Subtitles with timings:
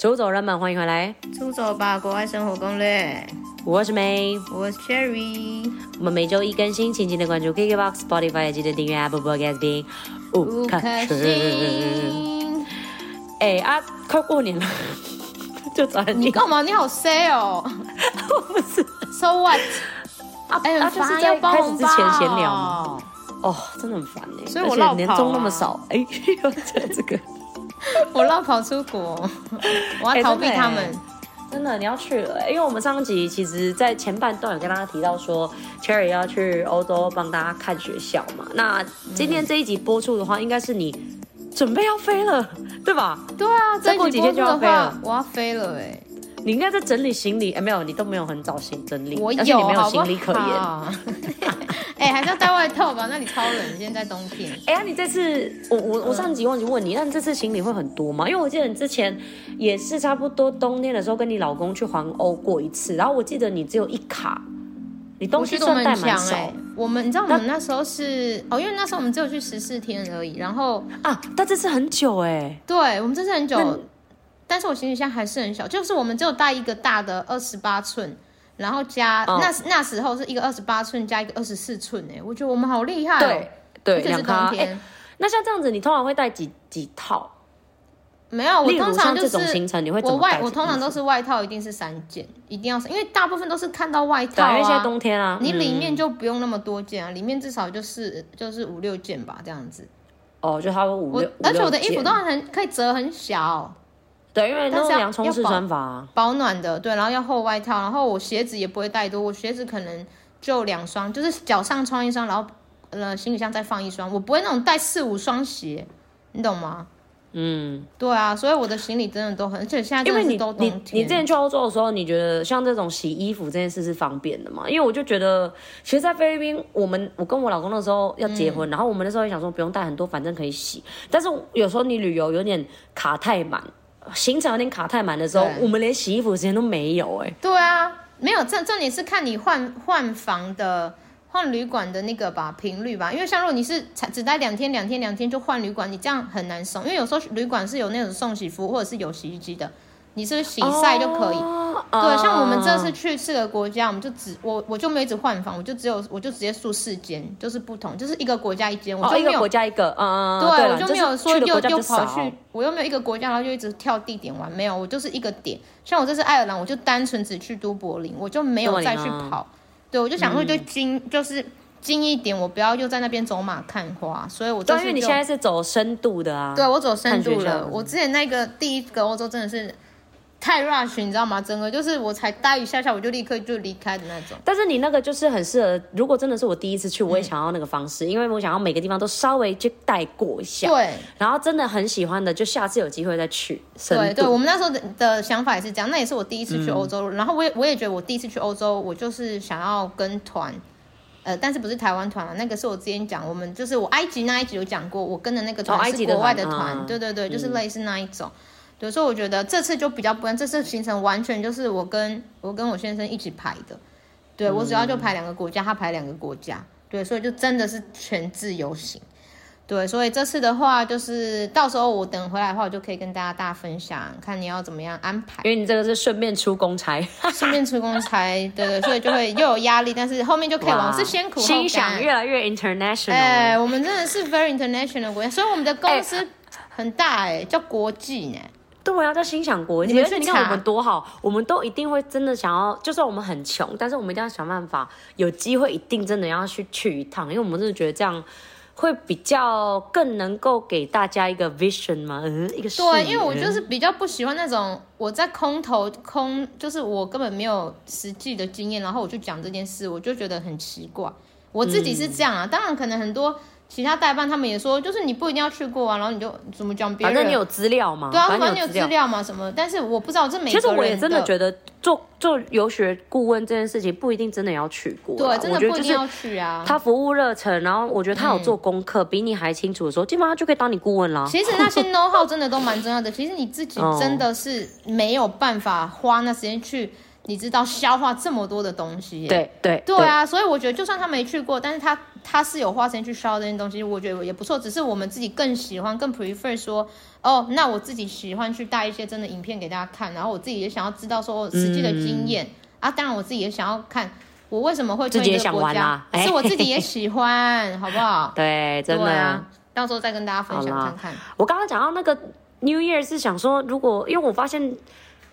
[0.00, 1.14] 出走人们，欢迎回来！
[1.38, 3.22] 出走吧，国外生活攻略。
[3.66, 5.70] 我是 May，我是 Cherry。
[5.98, 9.84] 我们每周一更新，请记得关注 KKBOX、Spotify，记得订阅 Apple Podcast 并
[10.32, 12.66] 五颗星。
[13.40, 13.78] 哎啊，
[14.08, 14.64] 快过年了，
[15.76, 16.62] 就找你干嘛？
[16.62, 17.62] 你好 say 哦！
[18.30, 18.82] 我不是
[19.12, 19.60] ，So what？
[20.48, 22.98] 啊，哎、欸，啊，就是在开始之前闲聊嘛。
[23.42, 25.98] 哦，真的很烦哎，所以我啊、年终那么少，哎，
[26.42, 27.20] 又在这个。
[28.12, 29.28] 我绕跑出国，
[30.02, 30.78] 我要逃避他们。
[30.78, 30.92] 欸、
[31.50, 38.46] 真，的，你要去了，因为我们上集其实，在前半段有跟大家提到说，Cherry 要去欧洲帮大家看学校嘛。
[38.54, 38.84] 那
[39.14, 40.94] 今天这一集播出的话，应该是你
[41.54, 42.48] 准备要飞了，
[42.84, 43.18] 对吧？
[43.36, 46.06] 对啊，再过几天就要飞了，我要飞了哎、欸。
[46.42, 50.40] 你应该在整理行李，哎、欸，没有，你都没有很早行整理，我有，而且你没有行李可言。
[52.00, 53.06] 哎、欸，还是要带外套吧？
[53.10, 54.50] 那里超冷，现在冬天。
[54.66, 58.26] 哎呀，你这次我我我上集忘记问你，那你这次行李会很多吗？
[58.26, 59.14] 因为我记得你之前
[59.58, 64.40] 也是差不多冬天的时候跟你老公去环欧过一次，然后我记得你只有一卡，
[65.18, 66.50] 你东西算带蛮少。
[66.74, 72.58] 我们你知道我们那时候是哦，因为那时候我们只有去十四天而已，然后啊，但这次很久哎。
[72.66, 73.78] 对，我们这次很久，
[74.46, 78.16] 但是我行李箱还是很小，就是我们只有带一个大的二十八寸。
[78.60, 83.18] 然后加、哦、那那时候是一个二十八寸加一个二十四寸哎，我觉得我们好厉害哦。
[83.20, 83.50] 对
[83.82, 84.52] 对，两套。
[85.16, 87.30] 那像这样子，你通常会带几几套？
[88.28, 94.52] 没有，我通常就是这种行程你会我外我通常都是外套一定是三件，一定要是因为大部分都是看到外套啊。
[94.52, 99.88] 因为现在冬天啊，你里面就不用那么多件啊，嗯、里面至少就是就是五六件吧，这样子。
[100.42, 101.28] 哦，就差不多五六。
[101.42, 103.74] 而且我的衣服都很可以折很小。
[104.32, 106.78] 对，因为那是洋葱式穿法，保暖的。
[106.78, 110.06] 对，然后要厚外套，然后我鞋子也不会带多，我鞋子可能
[110.40, 112.48] 就两双，就是脚上穿一双，然后
[112.90, 115.86] 呃行李箱再放一双，我不会那种带四五双鞋，
[116.32, 116.86] 你懂吗？
[117.32, 120.02] 嗯，对啊，所以我的行李真的都很，而且现在。
[120.02, 124.68] 因为你你你之前去欧洲的时候，你觉得像这种洗衣服这件事是方便的吗？
[124.68, 125.52] 因为我就觉得，
[125.84, 130.82] 其实，在菲律宾，我们我跟我老公那时候要结婚，嗯、然后我们那时候也想说不用带很多，反正可以洗。
[131.08, 132.64] 但是有时候你旅游有点
[132.94, 133.62] 卡太满。
[134.14, 137.34] 行程有点卡太满的时候，我们连洗衣服的时间都没有哎、欸。
[137.40, 140.94] 对啊，没有，这这里是看你换换房的
[141.28, 149.70] 换旅馆的那个吧频率吧，因为像如果你是才只待两天两天两天就换旅馆，你这样很难送，因为有时候旅馆是有那种送洗服或者是有洗衣机的。
[150.14, 165.56] 你是，是洗晒就可以，oh, 对，像我们这次去四个国家，我们就只我我就没一直换房，我就只有我就直接住四间，就是不同，就是一个国家一间，我就没有、oh, 一个国家一个，嗯，对，我就没有说又又跑去，我又没有一个国家，然后就一直跳地点玩，没有，我就是一个点。
[165.84, 169.46] 像我这次爱尔兰，我就单纯只去都柏林，我就没有再去跑，
[169.92, 171.46] 对，我就想说就精、嗯、就是
[171.80, 174.76] 精一点，我不要又在那边走马看花，所以我就。
[174.78, 179.72] 因为你现在是走深度的啊，对我走深度了，我之前那个第一个欧洲真的是。
[180.40, 181.38] 太 rush，你知道吗？
[181.38, 184.38] 整个就是我才待一下下，我就立刻就离开的那种。
[184.42, 190.66] 但是你那个就是很适合，如果真的是我第一次去，我也想要那个方式，嗯、因为我想要每个地方都稍微去带过一下。
[190.68, 190.94] 对。
[191.18, 193.60] 然后真的很喜欢的，就下次有机会再去。
[193.90, 197.10] 对对，我们那时候的的想法也是这样，那也是我第一次去欧洲。
[197.10, 200.54] 嗯、然后我也我也觉得我第一次去欧洲，我就是想要跟团，
[201.22, 202.32] 呃，但是不是台湾团啊？
[202.38, 208.30] 那个是我之前讲，我们就是我埃及那一集有讲过，我跟的那个团是国外的团，哦、的团对对对，就是类似那一种。
[208.80, 213.78] 嗯对，所以我觉得这次就比较不一样，这次行程完全就是我跟我跟我先生一起排的。
[214.36, 216.64] 对，嗯、我主要就排两个国家，他排两个国家。
[216.88, 218.98] 对，所以就真的是全自由行。
[219.66, 225.42] 对，所以这次的话，就是到时候我等回来的话，我就可以跟大家大分享，看你要怎么样安排。
[225.44, 227.00] 因为你这个是顺便出公差，
[227.32, 233.12] 顺便出公差，对对，所以就会又有压力，但是后面就可以往是先苦后想越来越 international。
[233.12, 236.26] 哎，我们真的是 very international 的国家，所以我们的公司
[236.70, 238.38] 很大哎，叫国际呢。
[238.92, 239.92] 对啊，叫心想国际。
[239.92, 248.22] 你们你看我们多好，我们都一定会真的想要，就算我们很穷，但是我们一定要想办法，有机会一定真的要去去一趟，因为我们真的觉得这样
[248.74, 261.10] 会比较更能够给大家一个 vision 嘛，嗯，一个对，因为我就是比较不喜欢那种我在空头空，就是我根本没有实际的经验，然后我就讲这件事，我就觉得很奇怪。
[261.52, 263.38] 我自己是这样啊，嗯、当然可能很多。
[263.70, 268.10] 其他代办他们也说，就是你不一定要去过啊，然后你就怎么讲别人，反正你有资料嘛。
[268.10, 269.50] 对啊，反正你有资料嘛，什么？
[269.54, 270.60] 但是我不知道这每个人。
[270.60, 275.16] 其实我也真的觉得做做游学顾问这件事情不一定真的要去过。
[275.16, 276.64] 对，真的不一定要去啊。
[276.66, 281.24] 他服务热忱，然后我觉得他有做功课，嗯、比你还清楚的时候，基本上就可以当你顾问了。
[281.30, 283.08] 其实那些 know how 真的都蛮重要的。
[283.08, 286.92] 其实你自己真的是没有办法花那时间去。
[287.26, 294.58] 你知道消化这么多的东西，对对对啊，所以我觉得就算他没去过，但是他他是有花钱去烧这些东西，我觉得也不错。
[294.58, 296.88] 只是我们自己更喜欢，更 prefer 说，
[297.22, 302.50] 哦，那我自己喜欢去带一些真的影片给大家看，然后我自己也想要知道说实际的经验、嗯、
[302.80, 302.90] 啊。
[302.90, 304.10] 当然，我自己也想要看
[304.48, 308.32] 我为什么会推这个国家， 是我自己也喜欢，好不好？
[308.34, 311.14] 对，真的对啊，到时候再跟大家分享看看。
[311.36, 312.14] 我刚刚讲到那个
[312.60, 314.76] New Year 是想说，如果因为我发现。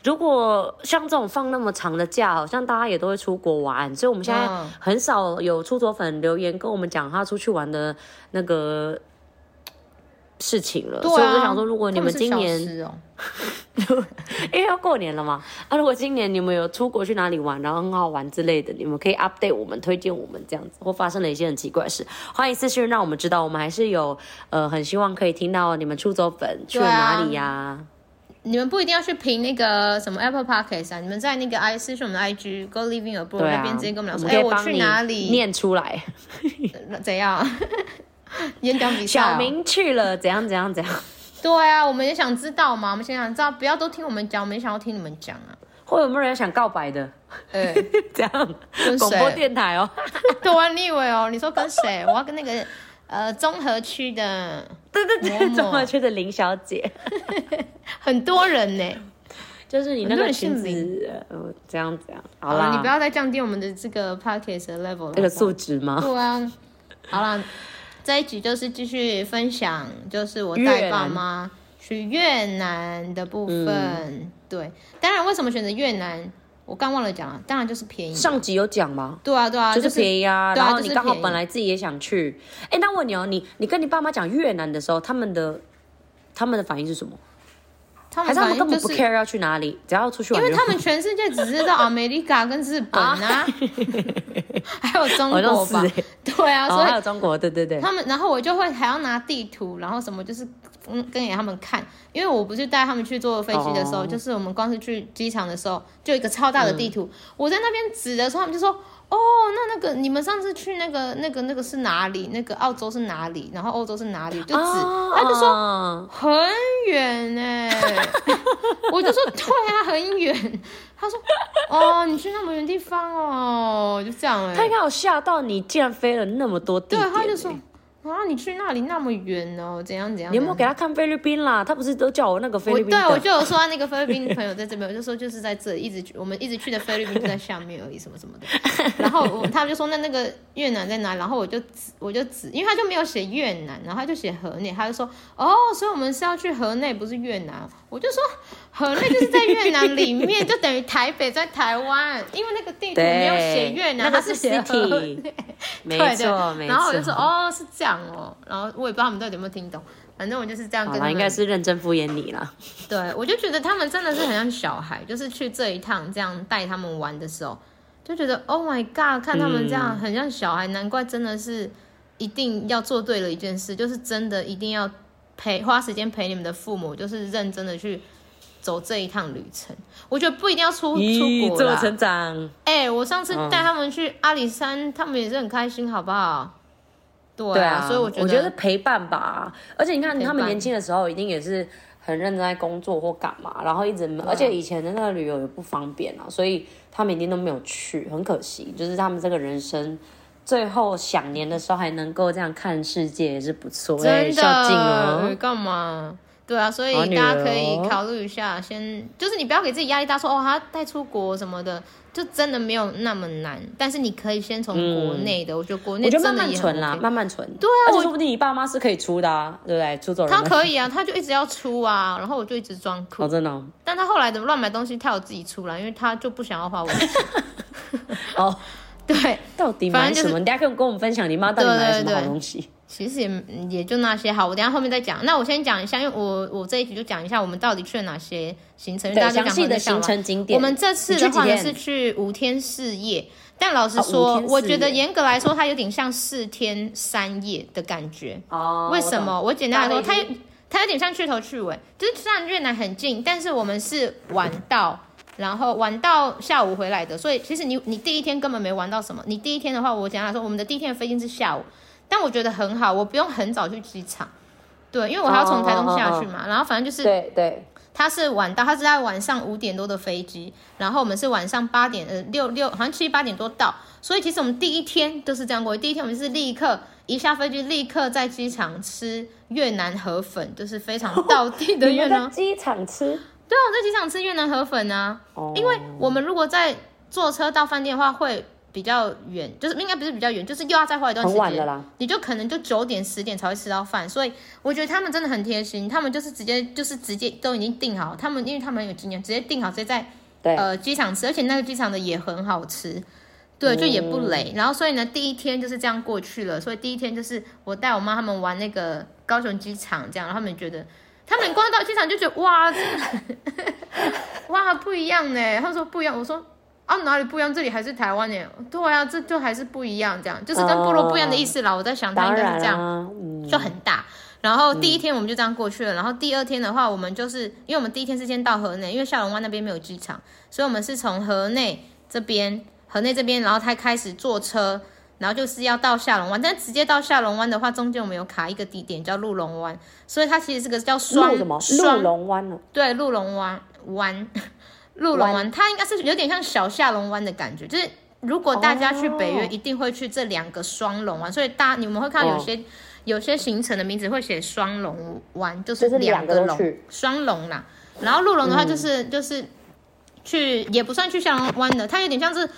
[0.08, 4.48] 如果像这种放那么长的假，好像大家也都会出国玩，所以我们现在
[4.80, 7.94] 很少有出走粉留言跟我们讲他出去玩的
[8.32, 8.98] 那个
[10.40, 11.00] 事情了。
[11.00, 12.94] 啊、所以我就想说，如果你们今年，哦、
[14.54, 23.44] 因为要过年了嘛，啊，如果今年你们有出国去哪里玩，然后很好玩之类的，你们可以 update 我们，推荐我们这样子，或发生了一些很奇怪的事，欢迎私讯让我们知道。
[23.44, 24.18] 我们还是有
[24.52, 27.84] 呃，很希望可以听到你们出走粉去了哪里呀、啊。
[28.48, 35.30] 你们不一定要去评那个什么 Apple Podcast 啊，你们在那个 I 私讯我们的 IG Go Living Abroad、啊、那边直接跟我们讲说，哎，我去哪里？
[35.30, 36.02] 念出来，
[37.04, 37.46] 怎样？
[38.62, 40.96] 演讲比赛、哦，小明去了，怎样怎样怎样？
[41.42, 45.52] 对啊，我们也想知道嘛，我们想想知道，不要都听我们讲，我们也想要听你们讲啊。
[45.86, 47.10] 或者有没有人想告白的？
[47.52, 48.32] 哎、欸， 这样
[48.98, 49.90] 广播电台哦。
[50.42, 51.30] 对啊，你以为哦？
[51.30, 52.04] 你说跟谁？
[52.08, 52.66] 我要跟那个。
[53.08, 56.92] 呃，综合区的，对对对，综合区的林小姐，
[58.00, 58.94] 很多人呢，
[59.68, 66.00] 就是你那个裙子，呃，这样这样，好了，你不要再降低我们的这个 podcast 的 level 那个素质吗？
[66.02, 66.52] 对啊，
[67.10, 67.42] 好了，
[68.04, 71.50] 这一集就是继续分享，就是我带爸妈
[71.80, 74.70] 去越南的部分，嗯、对，
[75.00, 76.30] 当然为什么选择越南？
[76.68, 78.14] 我刚忘了讲了，当然就是便宜。
[78.14, 79.18] 上集有讲吗？
[79.24, 80.54] 对啊，对啊，就是便宜啊。
[80.54, 85.62] 然后你刚好本来自己也想去，哎，那问你哦，你你跟你爸妈讲越南的时候，他们的
[86.36, 87.18] 他们的反应是什么？
[88.12, 90.44] 他们根本不 care 要去哪里，只要出去玩。
[90.44, 93.46] 因为他们全世界只知道 America 跟日本啊，
[94.82, 95.84] 还有中国吧？
[96.26, 97.80] 对啊，所以还有中国，对对对。
[97.80, 100.46] 他们然后我就会还要拿地图，然后什么就是。
[100.90, 104.10] 嗯，跟给他们看，因为我不是带他们去坐飞机的时候，oh.
[104.10, 108.70] 就是我们光是去机场的时候，就一个超大的地图，嗯、我在那边指的时候，他们就说，
[109.10, 109.18] 哦，
[109.54, 112.30] 那那个你们上次去那个那个那个是哪里？
[112.32, 113.52] 那个澳洲是哪里？
[113.54, 114.42] 然后欧洲是哪里？
[114.44, 115.16] 就指，oh.
[115.16, 116.30] 他就说很
[116.88, 117.70] 远呢，
[118.92, 120.62] 我就说对啊，很远。
[121.00, 121.20] 他说，
[121.70, 124.56] 哦，你去那么远地方哦，就这样哎。
[124.56, 127.02] 他应该有吓到你，竟然飞了那么多地点。
[127.02, 127.54] 对，他就说。
[128.10, 128.26] 啊！
[128.28, 130.32] 你去那里那么远哦，怎样怎样？
[130.32, 131.64] 你有没有给他看菲律宾啦？
[131.64, 132.90] 他不是都叫我那个菲律宾？
[132.90, 138.46] 对，我就有说那个菲律宾朋友在这边， 我就说就是在这里一直去，我们一直去的菲律宾就在下面而已，什么什么的。
[138.98, 141.16] 然后我他们就说那那个越南在哪？
[141.16, 147.68] 然后我就指我就指，因为他就没有写越南，然后他就写河内，他就说哦，所以我们是要去河内，不是越南。
[147.90, 148.22] 我就说
[148.70, 155.18] 河内就是在越南里面，就等于台北在台湾，因为那个地图没有写越南，它是写河内。
[155.84, 156.74] 没错，没错。
[156.74, 158.36] 然后我就说哦，是这样哦。
[158.46, 159.82] 然后我也不知道他们到底有没有听懂，
[160.18, 161.12] 反正我就是这样跟他们。
[161.12, 162.54] 应该是认真敷衍你了。
[162.88, 167.58] 对，我就觉得他们真的是很像小孩，就是去这一趟这样带他们玩的时候，
[168.04, 171.72] 就觉得 Oh my God，看他们这样很像小孩，嗯、难怪真的是
[172.18, 174.90] 一定要做对了一件事，就是真的一定要。
[175.40, 178.02] 陪花时间陪你们的父母，就是认真的去
[178.60, 179.76] 走这一趟旅程。
[180.10, 181.76] 我觉得不一定要出出国啦。
[181.80, 182.50] 成长。
[182.64, 186.57] 哎、欸，我上次带他们去阿里山，嗯、他们也是很开心，好不好？
[187.38, 189.54] 对啊，对啊，所以我觉得我觉得陪伴吧。
[189.78, 191.66] 而且你看，他们年轻的时候一定也是
[192.02, 198.74] 很认真在工作或干嘛，然后一直，啊、而且以前的那个旅游也不方便啊，所以他们一定都没有去，很可惜。
[198.76, 199.98] 就是他们这个人生。
[200.46, 205.36] 最后想年的时候还能够这样看世界也是不错，真的。
[205.38, 206.18] 干嘛？
[206.48, 213.60] 对啊，所以大家可以考虑一下，先就是你不要给自己压力大，说哦，他带出国什么的，就真的没有那么难。
[213.78, 216.58] 但是你可以先从国内的，我觉得国内真的也
[217.02, 217.46] 慢慢存。
[217.60, 219.98] 对啊，说不定你爸妈是可以出的，啊，对不对？
[219.98, 223.28] 出走人他可以啊，他就一直要出啊，然后我就一直装酷。
[223.28, 223.62] 真的。
[223.84, 227.10] 但他后来的乱买东西，他有自己出来，因为他就不想要花我的钱。
[228.38, 228.56] 哦。
[229.08, 230.32] 对，到底买什么？
[230.32, 232.58] 就是、大家可以跟我们分享，你妈到底买了什么好东西？
[232.58, 234.32] 对对对，其实也也就那些。
[234.32, 235.24] 好，我等下后面再讲。
[235.26, 239.14] 那我先讲一下，因为我我这一集就讲一下我们到底去了哪些行程。
[239.14, 240.58] 对，详细的行程景点。
[240.58, 243.28] 我们这次的话呢是去五天四夜，
[243.60, 248.42] 但老实说，哦、我觉得严格来说，它有点像四天三夜的感觉。
[248.50, 248.90] 哦。
[248.92, 249.34] 为什么？
[249.40, 250.14] 我，我简单来说，它
[250.70, 255.00] 它有点像去头去尾，就是虽然越南很近，但是我们是玩到。
[255.38, 259.24] 然后玩到下午回来的，所以其实你你第一天根本没玩到什么。
[259.28, 261.62] 你第一天的话，我讲来说，我们的第一天的飞机是下午，
[262.10, 264.28] 但我觉得很好，我不用很早去机场，
[264.92, 266.32] 对，因为我还要从台东下去嘛。
[266.32, 266.50] Oh, oh, oh, oh.
[266.50, 275.76] 然后反正就是，对对，他是晚到，他是在晚上五点多的飞机，然后我们是晚上八点呃六六好像七八点多到，所以其实我们第一天都是这样过。
[275.76, 282.32] 第一天我们是立刻一下飞机，立刻在机场吃越南河粉，就是非常道地的 越南。
[282.32, 283.20] 机场吃？
[283.50, 285.20] 对啊，我在机场吃越南河粉啊。
[285.34, 285.52] 哦。
[285.56, 286.76] 因为我们如果在
[287.10, 288.46] 坐车到饭店的话，会。
[288.78, 294.32] 比较远，就是应该不是比较远，就是又要再花一段时间，你就可能就九点十点才会吃到饭，所以
[294.62, 300.06] 我觉得他们真的很贴心，他们就是直接就是直接都已经订好，他们因为他们很有经验，直接订好直接在
[300.44, 303.02] 呃机场吃，而且那个机场的也很好吃，
[303.58, 304.52] 对，就也不累。
[304.54, 310.86] 嗯、然后所以呢，第一天就是这样过去了，所以第一天就是我带我妈他们玩那个高雄机场这样，然后他们觉得
[311.26, 312.72] 他们光到机场就觉得哇，
[314.50, 316.46] 哇不一样呢，他们说不一样，我说。
[316.88, 317.54] 啊，哪里不一样？
[317.54, 318.50] 这里还是台湾耶。
[318.72, 321.74] 对啊，这就还是不一样，这样就是跟部落不一样的意思啦。
[321.74, 322.80] 哦、我在想，它应该是这样，
[323.14, 324.06] 嗯、就很大。
[324.40, 325.94] 然后第一天我们就这样过去了。
[325.94, 334.80] 嗯、然后第二天的话，我们就是因为我们第一天是先到河内，因为下龙湾那边没有机场，所以我们是从河内这边，河内这边，然后才开始坐车，
[335.18, 336.42] 然后就是要到下龙湾。
[336.42, 342.58] 但直接到下龙湾的话，中间我们有卡一个地点叫鹿龙湾，所以它其实是个叫双什么双鹿龙湾呢？
[342.72, 344.28] 对，鹿龙湾湾。
[344.98, 347.88] 鹿龙湾，它应该是有点像小下龙湾的感觉，就是
[348.22, 352.60] 如果大家去北约，一定会去这两个双龙湾，所以大家你们会看到有些、哦、
[353.04, 357.64] 有些行程的名字会写双龙湾，就是两个龙双龙啦。
[358.02, 359.46] 然后鹿龙的话就是、嗯、就是
[360.24, 362.50] 去也不算去下龙湾的，它有点像是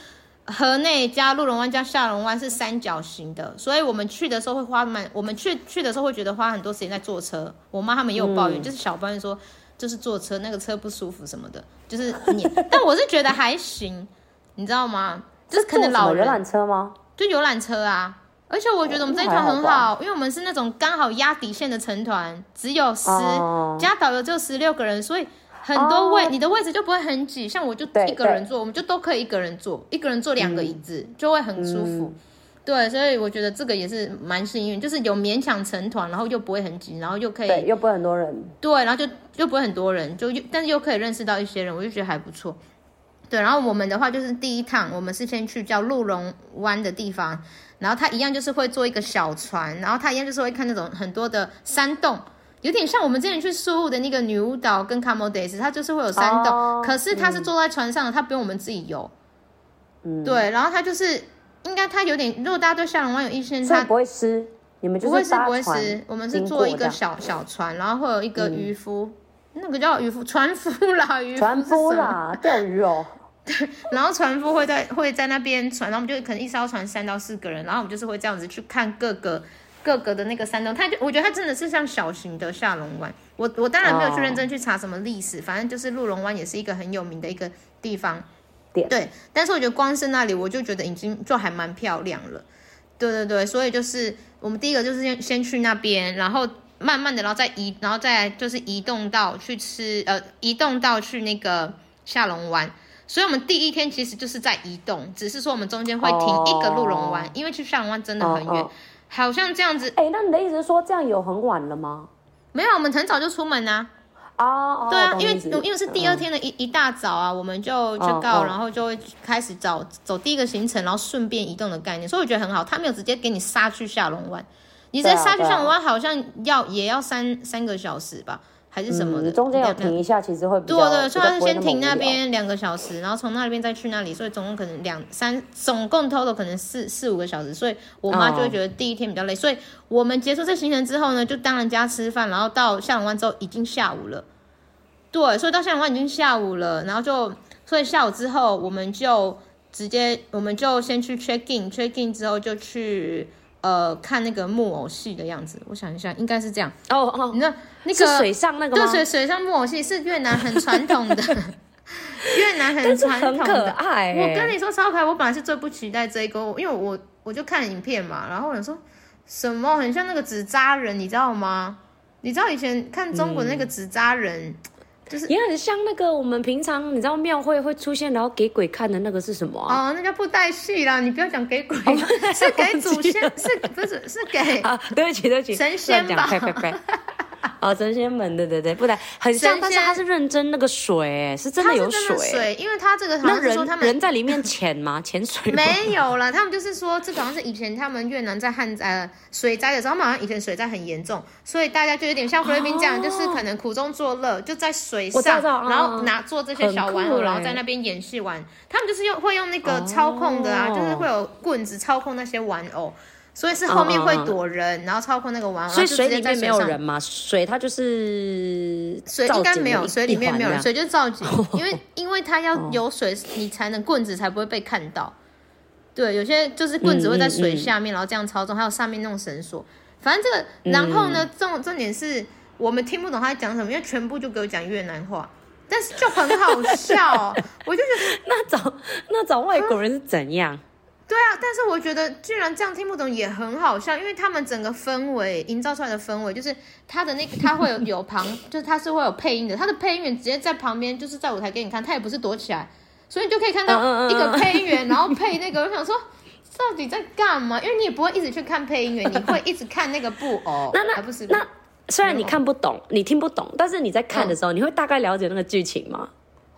[0.46, 7.53] 河内加鹿龙湾加下龙湾是三角形的，所以我们去的时候会花蛮，我们去去的时候会觉得花很多时间在坐车。
[7.69, 9.38] 我妈他们也有抱怨，嗯、就是小抱怨说。
[9.79, 14.05] 就是坐车那个车不舒服什么的，就是你， 但我是觉得还行，
[14.55, 15.24] 你知道吗？
[15.48, 16.25] 就是可能老人。
[16.25, 16.93] 游览车吗？
[17.15, 18.17] 就游览车啊，
[18.50, 25.25] 而且我觉得我们这一团很好，因为我们是那种刚好压底线的成团，只有十、哦、加导游就十六个人，所以
[25.62, 32.13] 很多位、哦、你的位置就不会很挤，像我就一个人坐，我们就都可以一个人坐，一个人坐两个椅子、嗯、就会很舒服。
[32.13, 32.15] 嗯
[32.69, 42.55] 对，所以我觉得这个也是蛮幸运，就是有勉强成团，然后又不会很挤，然后又可以，对，又不会很多人，对，然后就又不会很多人，就又但是又可以认识到一些人，我就觉得还不错。
[43.27, 47.41] 对，然后我们的话就是第一趟，我们是先去叫鹿龙湾的地方，
[47.79, 52.19] 然后它一样就是会坐一个小船，然后它一样就是会看那种很多的山洞，
[52.61, 59.09] 有点像我们之前去宿雾的那个女巫岛跟卡莫德斯，它就是会有山洞，哦、可是它是坐在船上的，它不用我们自己游。
[60.03, 61.19] 嗯，对，然后它就是。
[61.63, 64.46] 应该它有点，如果大家对下龙湾有意见，它不会湿。
[64.82, 66.04] 你们就是不会湿，不会湿。
[66.08, 69.12] 我们是坐一个小小船，然后会有一个渔夫，
[69.54, 71.39] 嗯、那个叫渔夫，船夫啦， 渔夫。
[71.39, 73.06] 船夫啦，钓鱼哦。
[73.44, 79.44] 对，然后船夫会在会在那边船，然后我们就可能一艘船三到四个人，然后我们就是会这样子去看各个
[79.84, 80.74] 各个的那个山洞。
[80.74, 83.13] 它就我觉得它真的是像小型的下龙湾。
[83.36, 87.51] 我我当然没有去认真去查什么历史，哦、反正就是鹿龙湾也是一个很有名的一个
[87.82, 88.24] 地方。
[88.73, 92.43] 对，但是我觉得光是那里，我就觉得已经就还蛮漂亮了。
[92.97, 96.47] 对对对，所以就是我们第一个就是先先去那边，然后
[96.77, 101.73] 慢慢的，然后再移，然后再就是移动到去吃，呃，移动到去那个
[102.05, 102.69] 下龙湾。
[103.07, 108.67] 所以我们第一天其实就是在移动，只是说我们中间会停一个鹿龙湾，哦、因为去下龙湾真的很远，
[109.07, 109.91] 好像这样子。
[109.95, 112.07] 哎，那你的意思是说这样有很晚了吗？
[112.51, 113.89] 没有，我们很早就出门啊。
[114.39, 122.63] 哦，对啊，因为因为是第二天的一一大早啊，我们就去告，然后就会开始找走第一个行程，然后顺便移动的概念，所以我觉得很好。
[122.63, 124.43] 他没有直接给你杀去下龙湾，
[124.91, 128.39] 你直接杀去下龙湾好像要也要三三个小时吧，
[128.71, 129.31] 还是什么的？
[129.31, 139.57] 中间有停一下，其实会对对，所以他是先停那边两个小时，然后从那边再去那里，所以总共可能两三，总共 total 可能四四五个小时，所以我妈就会觉得第一天比较累，所以
[139.88, 144.23] 我们结束这行程之后呢，就当人家吃饭，然后到下龙湾之后已经下午了。
[145.11, 147.33] 对，所以到下龙湾已经下午了，然后就
[147.65, 149.35] 所以下午之后我们就
[149.71, 153.27] 直接我们就先去 check in，check in 之后就去
[153.62, 155.62] 呃看那个木偶戏的样子。
[155.68, 158.86] 我想一下，应该是这样哦哦，你知道那个水上那个吗？
[158.86, 161.16] 对，水水上木偶戏是越南很传统的，
[162.38, 164.13] 越南很传统的，很可爱。
[164.13, 168.78] 我跟你说超可爱，我本来是最不期待这一个，因为我我就看影片嘛，然后我想说
[169.25, 171.78] 什么很像那个纸扎人，你知道吗？
[172.22, 174.50] 你知道以前看中国那个纸扎人。
[174.50, 174.56] 嗯
[175.10, 179.89] 就是也很像那个我们平常你知道庙会会出现，然后给鬼看的那个是什么啊？
[179.89, 181.00] 哦，那叫布袋戏啦！
[181.01, 181.98] 你不要讲给鬼，哦、
[182.34, 184.80] 是给祖先， 是不是是给 啊？
[184.96, 186.30] 对不起对不起，神仙吧？
[187.60, 195.01] 哦，神仙门，对对对，不然很像，但是它是认真那个水，是真的有水，水，因为它这个好像是说他们人在里面潜吗？
[195.01, 208.43] 潜水没有了，他们就是说这个好像是以前他们越南在旱灾呃水灾的时候，他们好像以前水灾很严重，所以大家就有点像菲律宾这样，就是可能苦中作乐，就在水上，然后拿做这些小玩偶，然后在那边演戏玩。
[208.69, 212.93] 他们就是用会用那个操控的啊，就是会有棍子操控那些玩偶。
[213.39, 215.74] 所以是后面会躲人，然后操控那个玩偶。
[215.74, 217.00] 所以水里面没有人吗？
[217.00, 221.25] 水它就是水应该没有，水里面没有人，水就是造景。
[221.55, 225.13] 因为因为它要有水，你才能棍子才不会被看到。
[225.96, 229.65] 对，有些就是棍子会在水下面，然后这样操纵，还有上面那种绳索。
[230.01, 232.25] 反正这个，然后呢，重重点是
[232.58, 235.29] 我们听不懂他在讲什么，因为全部就给我讲越南话，
[235.69, 237.34] 但是就很好笑。
[237.65, 238.74] 我就觉得那找
[239.10, 240.60] 那找外国人是怎样？
[241.10, 246.56] 对啊，但是我觉得居然这样听不懂也很好笑，因为他们整个氛围营造出来的氛围，就是
[246.88, 252.70] 他的那个他会有有旁， 就是他是会有配音的，他的配音员直接在旁边，就是在舞台给你看，他也不是躲起来，
[253.10, 255.96] 所以你就可以看到一个配音员，然后配那个，我想说
[256.56, 257.60] 到底在干嘛？
[257.60, 261.44] 因为你也不会一直去看配音员，你会一直看那个布偶， 那那还不是那
[261.88, 266.10] 虽然你看不懂，你听不懂，但是你在看的时候，你会大概了解那个剧情吗？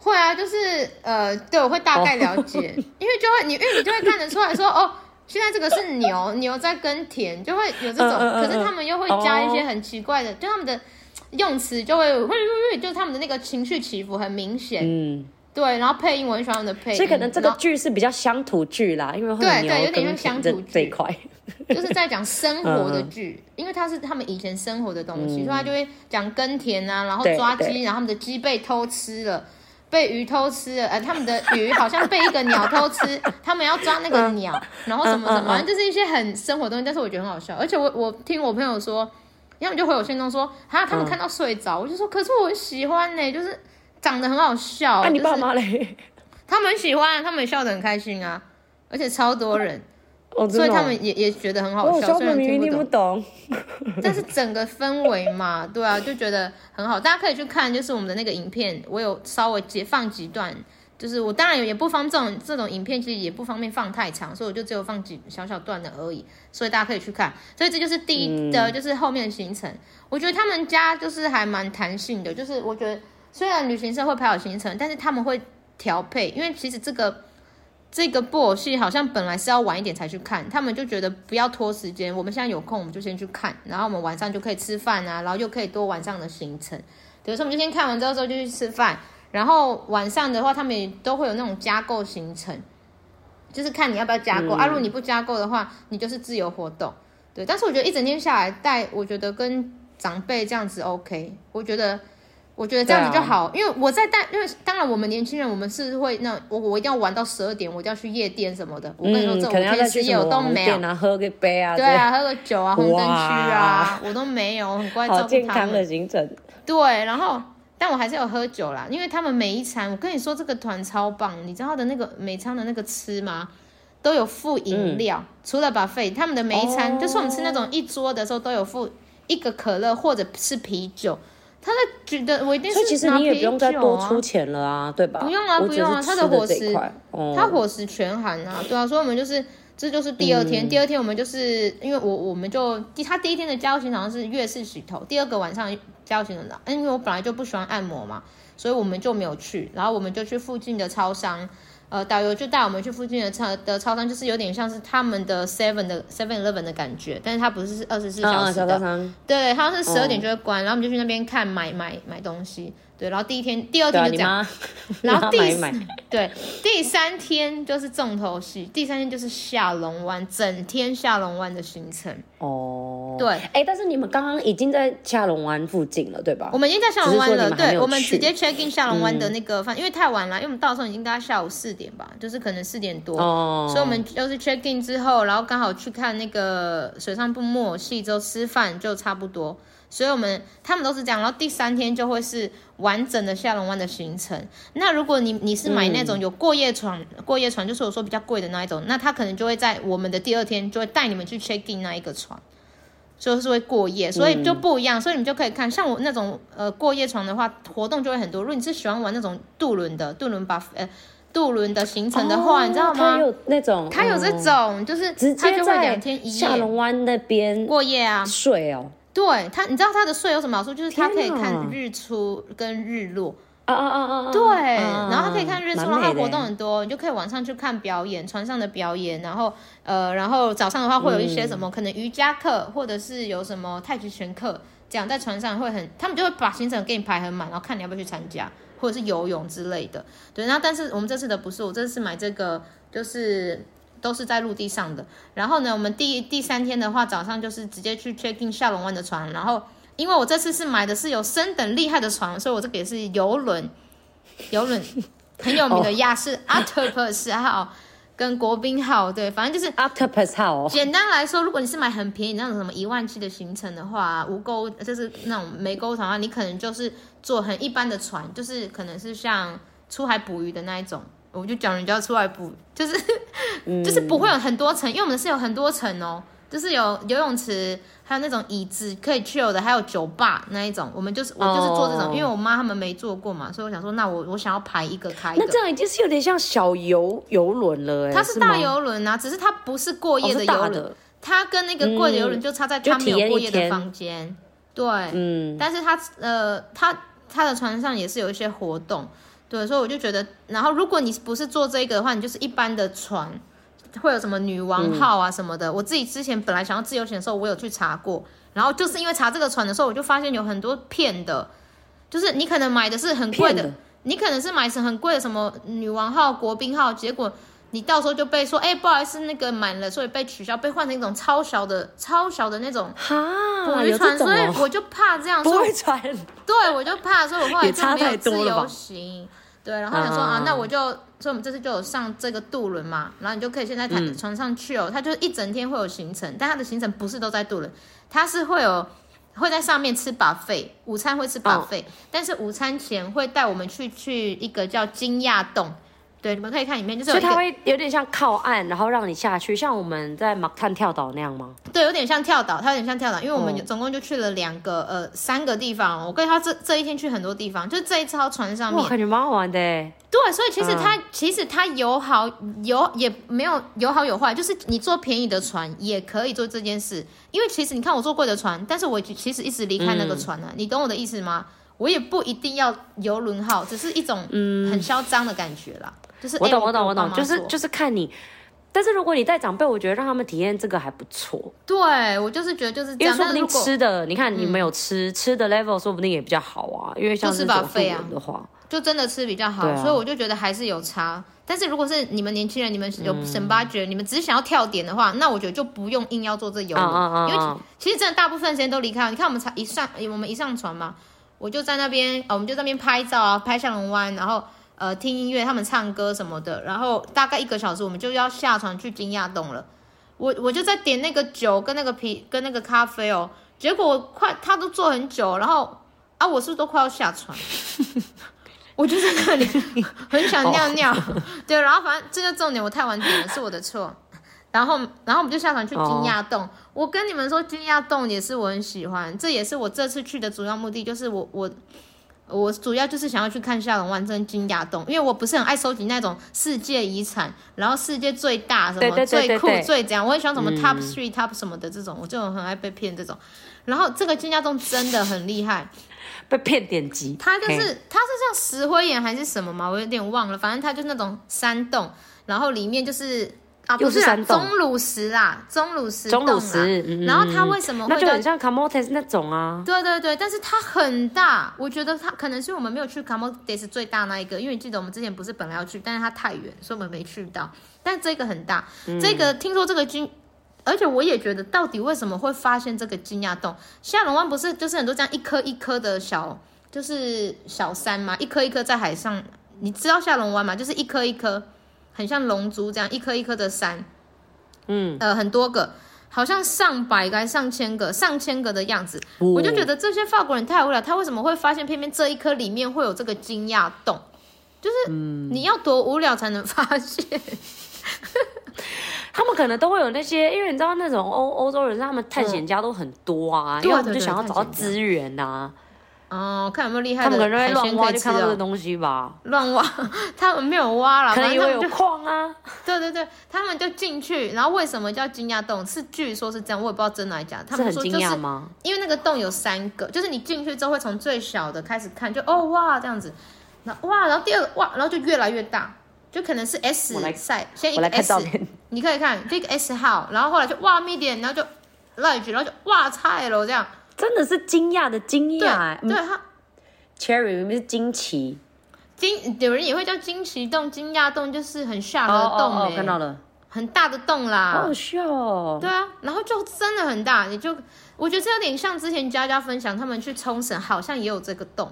[0.04, 4.92] 会啊，就是呃，对，我会大概了解，因为就会你，因为你就会看得出来说，哦，
[5.28, 10.80] 现在这个是牛， 牛在耕田，就会有这种，可是他们又会加一些很奇怪的，就他们的
[11.32, 12.36] 用词就会会
[12.72, 20.68] 会，就他们的那个情绪起伏很明显，嗯，对，然后配音我很喜欢他们的配音，所以可能这个剧是比较乡土剧啦，因为会对对，有点像乡土剧。
[20.72, 21.16] 这一块，
[21.70, 29.46] 就是在讲生活的剧，因为它是他们以前生活的东西，所以他就会讲耕田啊，然后抓鸡，然后他们的鸡被偷吃了。
[29.92, 37.56] 被鱼偷吃了，呃，他们的鱼好像被一个鸟偷吃， 他们要抓那个鸟，然后什么什么，反正就是一些很生活的东西，但是我觉得很好笑。
[37.58, 39.12] 而且我我听我朋友说，
[39.60, 43.60] 要么就回我信中说，哈，他们看到睡着，我就说，可是我很喜欢呢，就是
[44.02, 45.04] 长得很好笑。
[45.04, 45.98] 那你爸妈嘞？
[46.48, 48.42] 他们喜欢，他们笑得很开心啊，
[48.90, 49.82] 而且超多人。
[50.34, 53.24] 哦、所以他们也也觉得很好笑，虽然听不懂，
[54.02, 56.98] 但是整个氛围嘛，对啊，就觉得很好。
[56.98, 60.56] 大家可以去看，就是我们的那个影片，我有稍微截放几段，
[60.98, 66.26] 就是我当然也不方这种这种影片，其实也不方便放太长，所以我就只有放几小小段的而已。
[66.54, 67.34] 所以大家可以去看。
[67.58, 69.70] 所以这就是第一的，就是后面的行程。
[70.08, 73.02] 我觉得他们家就是还蛮弹性的，就是我觉得
[73.34, 75.42] 虽然旅行社会排好行程，但是他们会
[75.78, 77.26] 调配，因为其实这个。
[77.92, 86.82] 这个布偶戏好像本来是要晚一点才去看，他们就觉得不要拖时间，我们现在有空我们就先去看，然后我们晚上就可以吃饭啊，然后又可以多晚上的行程。
[87.24, 88.98] 比如说我们就先看完之后就去吃饭，
[89.32, 92.58] 然后晚上的话他们也都会有那种加购行程，
[93.52, 94.68] 就是看你要不要加购、嗯、啊。
[94.68, 96.94] 如果你不加购的话，你就是自由活动。
[97.34, 102.00] 对，但是我觉得一整天下来带，我觉得跟长辈这样子 OK，我觉得。
[102.56, 108.94] 我觉得这样子就好，啊、因为我在带，因为当然我们年轻人，我们是会那我我一定要玩到十二点，我一定要去夜店什么的。
[108.98, 110.80] 我跟你说，这种天时夜我都没有。
[110.82, 111.76] 啊，喝个杯啊。
[111.76, 115.24] 对啊，喝个酒啊，红灯区啊，我都没有，很乖，照顾他们。
[115.24, 116.30] 好健康的行程。
[116.66, 117.42] 对，然后
[117.78, 123.48] 但我还是有喝酒啦，因为他们每一餐，我跟你说这个团超棒，你知道的那个每餐的那个吃吗？
[124.04, 128.90] 都有附饮料，嗯、除了 buffet，他们的每一餐、哦、就是我们吃那种一桌的时候都有附
[129.28, 131.18] 一个可乐或者是啤酒。
[131.62, 135.20] 他在觉得我一定是所以其实你也不用再多出钱了啊，对吧？
[135.20, 136.76] 不用啊，不用啊，他的伙食，
[137.12, 139.46] 哦、他伙食全含啊，对啊，所以我们就是，
[139.78, 148.24] 这就是第二天，嗯、第二天我们就是因为我我们就第他第一天的加油行好像是月式洗头，第二个晚上加油行程的，因为我本来就不喜欢按摩嘛，
[148.58, 151.48] 所以我们就没有去，然后我们就去附近的超商。
[151.92, 162.74] 呃，导游就带我们去附近的超的超商，就是有点像是他们的 Seven 的 Seven Eleven 的感觉，但是它不是是二十四小时的，嗯、对，好像是十二点就会关，哦、然后我们就去那边看买买买东西。
[162.98, 164.46] 对，然后第一天、第二天就这样，
[165.02, 165.40] 然后第
[166.08, 166.30] 对
[166.62, 172.16] 第三天就是重头戏，第三天就是下龙湾，整天下龙湾的行程。
[172.38, 176.50] 哦，对，哎，但是你们刚刚已经在下龙湾附近了，对吧？
[176.54, 189.58] 我们已经在下龙湾了，对，我们直接 check in 下龙湾的那个饭，因为太晚了，因为我们到时候已经大概下午四点吧，就是可能四点多，哦，所以我们就是 check in 之后，然后刚好去看那个水上部木偶戏之后吃饭就差不多。
[189.94, 194.42] 所以我们他们都是这样，然后第三天就会是完整的下龙湾的行程。
[194.76, 202.40] 那如果你你是买那种有过夜船，嗯、过夜船就是我说比较贵的那一种，那他可能就会在我们的第二天就会带你们去 check in 那一个船，
[203.22, 204.98] 就是会过夜，所以就不一样。
[204.98, 208.42] 嗯、所以你们就可以看，像我那种呃过夜床的话，活动就会很多。
[208.42, 210.90] 如果你是喜欢玩那种渡轮的渡轮把呃
[211.32, 213.00] 渡轮的行程的话，哦、你知道吗？
[213.00, 218.90] 它有那种，它有这种，嗯、就是直接在下龙湾那边过夜啊，睡哦。
[219.14, 220.74] 对它，你知道它的睡有什么好处？
[220.74, 223.36] 就是它可以看日出跟日落。
[223.74, 224.32] 啊啊啊啊！
[224.32, 224.42] 对，
[224.76, 229.22] 然后他可以看日出，然后活动很多，你就可以晚上去看表演，船上的表演。
[229.22, 229.54] 然后
[229.84, 240.04] 呃，然后早上的话会有一些什么，嗯、可能瑜伽课，或者是有什么太极拳课，这样在船上会很，他们就会把行程给你排很满，然后看你要不要去参加，或者是游泳之类的。
[240.34, 243.66] 对，然后但是我们这次的不是，我这次买这个就是
[244.02, 245.06] 都是在陆地上的。
[245.34, 249.62] 然后呢，我们第第三天的话，早上就是直接去 check in 下龙湾的船，然后。
[250.02, 253.70] 因为我这次是买的是有升等厉害的船，所以我这个也是游轮，
[254.50, 254.82] 游轮
[255.38, 257.72] 很有名的亚式 Octopus 号
[258.16, 260.68] 跟国宾号，对，反正就是 Octopus 号。
[260.68, 273.00] 简单来说，如果你是买很便宜那种什么一万七的行程的话，无钩就是那种没钩船的话，你可能就是坐很一般的船，就是可能是像出海捕鱼的那一种，我就讲人家出海捕，就是、
[273.66, 276.24] 嗯、就是不会有很多层，因为我们是有很多层哦。
[276.52, 280.92] 就是有游泳池，还有那种椅子可以 chill 的，还有酒吧那一种。
[280.94, 282.16] 我们就是我就是做这种，oh.
[282.16, 285.46] 因为我妈他们没做过嘛，所以我想说，那我我想要排一个开一个。
[285.46, 288.14] 那这样已经是有点像小游游轮了哎。
[288.14, 294.36] 它是大游轮啊，只是它不是过夜的游轮，哦，它跟那个贵的游轮就差在它没有过夜的房间。
[294.74, 296.94] 对，嗯，但是它呃，它
[297.34, 299.08] 它的船上也是有一些活动，
[299.48, 303.40] 对，所以我就觉得，然后如果你不是坐这个的话，你就是一般的船。
[304.00, 305.68] 会有什么女王号啊什么的？
[305.68, 308.24] 嗯、我自己之前本来想要自由行的时候，我有去查过，
[308.54, 311.50] 然后就是因为查这个船的时候，我就发现有很多骗的，
[312.10, 313.72] 就是你可能买的是很贵的，
[314.04, 317.32] 你可能是买成很贵的什么女王号、国宾号，结果
[317.72, 326.02] 你到时候就被说，哎，不好意思，那个满了，所以被取消，被换成一种超小的、超小的那种哈捕鱼船，所以我就怕这样说，不会船，
[326.46, 329.28] 对，我就怕，所以我后来就没有自由行。
[329.64, 330.78] 对，然后想说啊，啊，那我就，
[331.20, 337.72] 所以我们这次就有上这个渡轮嘛，然后你就可以先在船船上去哦，它就是一整天会有行程，但它的行程不是都在渡轮，
[338.10, 338.88] 它是会有
[339.36, 345.74] 会在上面吃 buffet，午餐会吃 buffet，哦，但是午餐前会带我们去去一个叫惊讶洞。
[346.22, 351.50] 对，你们可以看影片，就是所以它会有点像靠岸，然后让你下去，像我们在马看跳岛那样吗？
[351.74, 356.06] 对，有点像跳岛，它有点像跳岛，因为我们总共就去了两个、嗯、呃三个地方。
[356.06, 359.58] 我跟他这这一天去很多地方，就是这一艘船上面，我感觉蛮好玩的。
[359.58, 362.30] 对，所以其实它、嗯、其实它有好
[362.64, 371.48] 有也没有有好有坏，就是你坐便宜的船也可以做这件事，因为其实你看我坐贵的船，但是我其实一直离开那个船了、啊嗯，你懂我的意思吗？
[371.82, 374.20] 我也不一定要游轮号，只是一种
[374.70, 375.92] 很嚣张的感觉啦。
[376.22, 378.08] 就是我懂，我懂，我懂，就是就是看你。
[378.72, 381.52] 但是如果你带长辈，我觉得让他们体验这个还不错。
[381.66, 386.94] 对，我就是觉得就是这样，因为说不定吃的，你看你没有吃、嗯、吃的 level，说不定也比较好啊。
[386.96, 391.22] 因为像是保费啊的话，就真的吃比较好、啊，所以我就觉得还是有差。
[391.46, 399.10] 但是如果是你们年轻人，你们有省 budget，、嗯、你们只是想要跳点的话，那我觉得就不用硬要做这游轮、因为其实真的大部分时间都离开了。
[399.10, 400.96] 你看我们才一上，我们一上船嘛。
[401.42, 404.44] 我就在那边，我们就在那边拍照啊，拍下龙湾，然后
[404.76, 409.66] 呃听音乐，他们唱歌什么的，然后大概一个小时，我们就要下船去金亚洞了。
[410.18, 413.28] 我我就在点那个酒跟那个啤跟那个咖啡哦，
[413.58, 415.82] 结果我快他都坐很久，然后
[416.20, 417.36] 啊我是不是都快要下船？
[418.78, 419.46] 我就在那里
[420.12, 420.96] 很想尿尿，
[421.48, 423.92] 对，然后反正这个重点我太晚点了，是我的错。
[424.52, 426.42] 然后，然后我们就下船去金亚洞。
[426.42, 426.50] Oh.
[426.74, 431.50] 我跟你们说，惊讶洞也是我很喜欢，这也是我这次去的主要目的，就是我我
[432.28, 443.18] 我主要就是想要去看下龙湾跟惊讶洞，因为我不是很爱收集那种世界遗产，然后世界最大什么最酷最怎样，我很喜欢什么 top three、嗯、top 什么的这种，我就很爱被骗这种。
[443.66, 445.70] 然后这个惊讶洞真的很厉害，
[446.30, 447.18] 被骗点击。
[447.20, 451.92] 它就是它是像石灰岩还是什么嘛，我有点忘了，反正它就是那种山洞，
[452.26, 453.30] 然后里面就是。
[453.68, 456.26] 啊，不是钟乳石啦，钟乳石洞啦。
[456.26, 457.94] 钟乳石，嗯，然后它为什么会？
[457.94, 459.62] 那就很像 Camotes 那种啊。
[459.66, 467.50] 对对对，但是它很大，我觉得它可能是我们没有去 Camotes 最大那一个，因为记得我们之前不是本来要去，但是它太远，所以我们没去到。
[467.84, 470.10] 但这个很大，嗯、这个听说这个惊，
[470.64, 473.56] 而且我也觉得，到底为什么会发现这个惊讶洞？
[473.82, 476.38] 下龙湾不是就是很多这样一颗一颗的小，
[476.72, 478.18] 就是小山吗？
[478.20, 479.24] 一颗一颗在海上，
[479.60, 480.56] 你知道下龙湾吗？
[480.56, 481.42] 就是一颗一颗。
[481.94, 483.84] 很像龙珠这样一颗一颗的山，
[484.68, 485.74] 嗯，呃，很多个，
[486.10, 489.00] 好像上百个上千个、上千个的样子。
[489.20, 494.00] 哦、我就觉得这些法国人太无聊，他为什么会发现偏偏这一颗里面会有这个惊讶洞？
[494.62, 497.06] 就是你要多无聊才能发现？
[497.12, 497.38] 嗯、
[499.12, 505.54] 他们可能都会有那些，因为你知道那种欧欧洲人，他们探险家都很多啊，嗯、因为他们就想要找到资源呐、啊。
[506.12, 509.14] 哦，看有没有厉害的他们可能会乱挖就看到这个东西吧。
[509.24, 509.66] 乱挖，
[510.18, 512.30] 他们没有挖了，可能以为有矿啊。
[512.66, 515.66] 对对对，他们就进去，然后为什么叫惊讶洞？
[515.66, 517.46] 是据说是这样，我也不知道真的还是假的。
[517.46, 518.50] 他们说是就是很惊讶吗？
[518.64, 523.14] 因为那个洞有三个，就是你进去之后会从最小的开始看，就哦哇这样子，
[523.64, 525.74] 那哇，然后第二个哇，然后就越来越大，
[526.12, 528.14] 就可能是 S 我来 size，先一个 S，
[528.68, 531.42] 你可以看这个 S 号，然后后来就哇 medium，然后就
[532.04, 533.66] large，然后就哇菜了这样，
[534.02, 536.20] 真的是惊讶的惊讶哎、对，对它。
[536.98, 538.40] Cherry 明明是惊奇，
[538.96, 543.16] 惊有人也会叫惊奇洞、惊讶洞，就是很吓的洞、欸、哦，哦，哦看到了，
[543.48, 545.60] 很大的洞啦，好好笑哦。
[545.62, 547.56] 对啊，然后就真的很大，你就
[547.96, 551.72] 我觉得这有点像之前佳佳分享，他们去冲绳好像也有这个洞，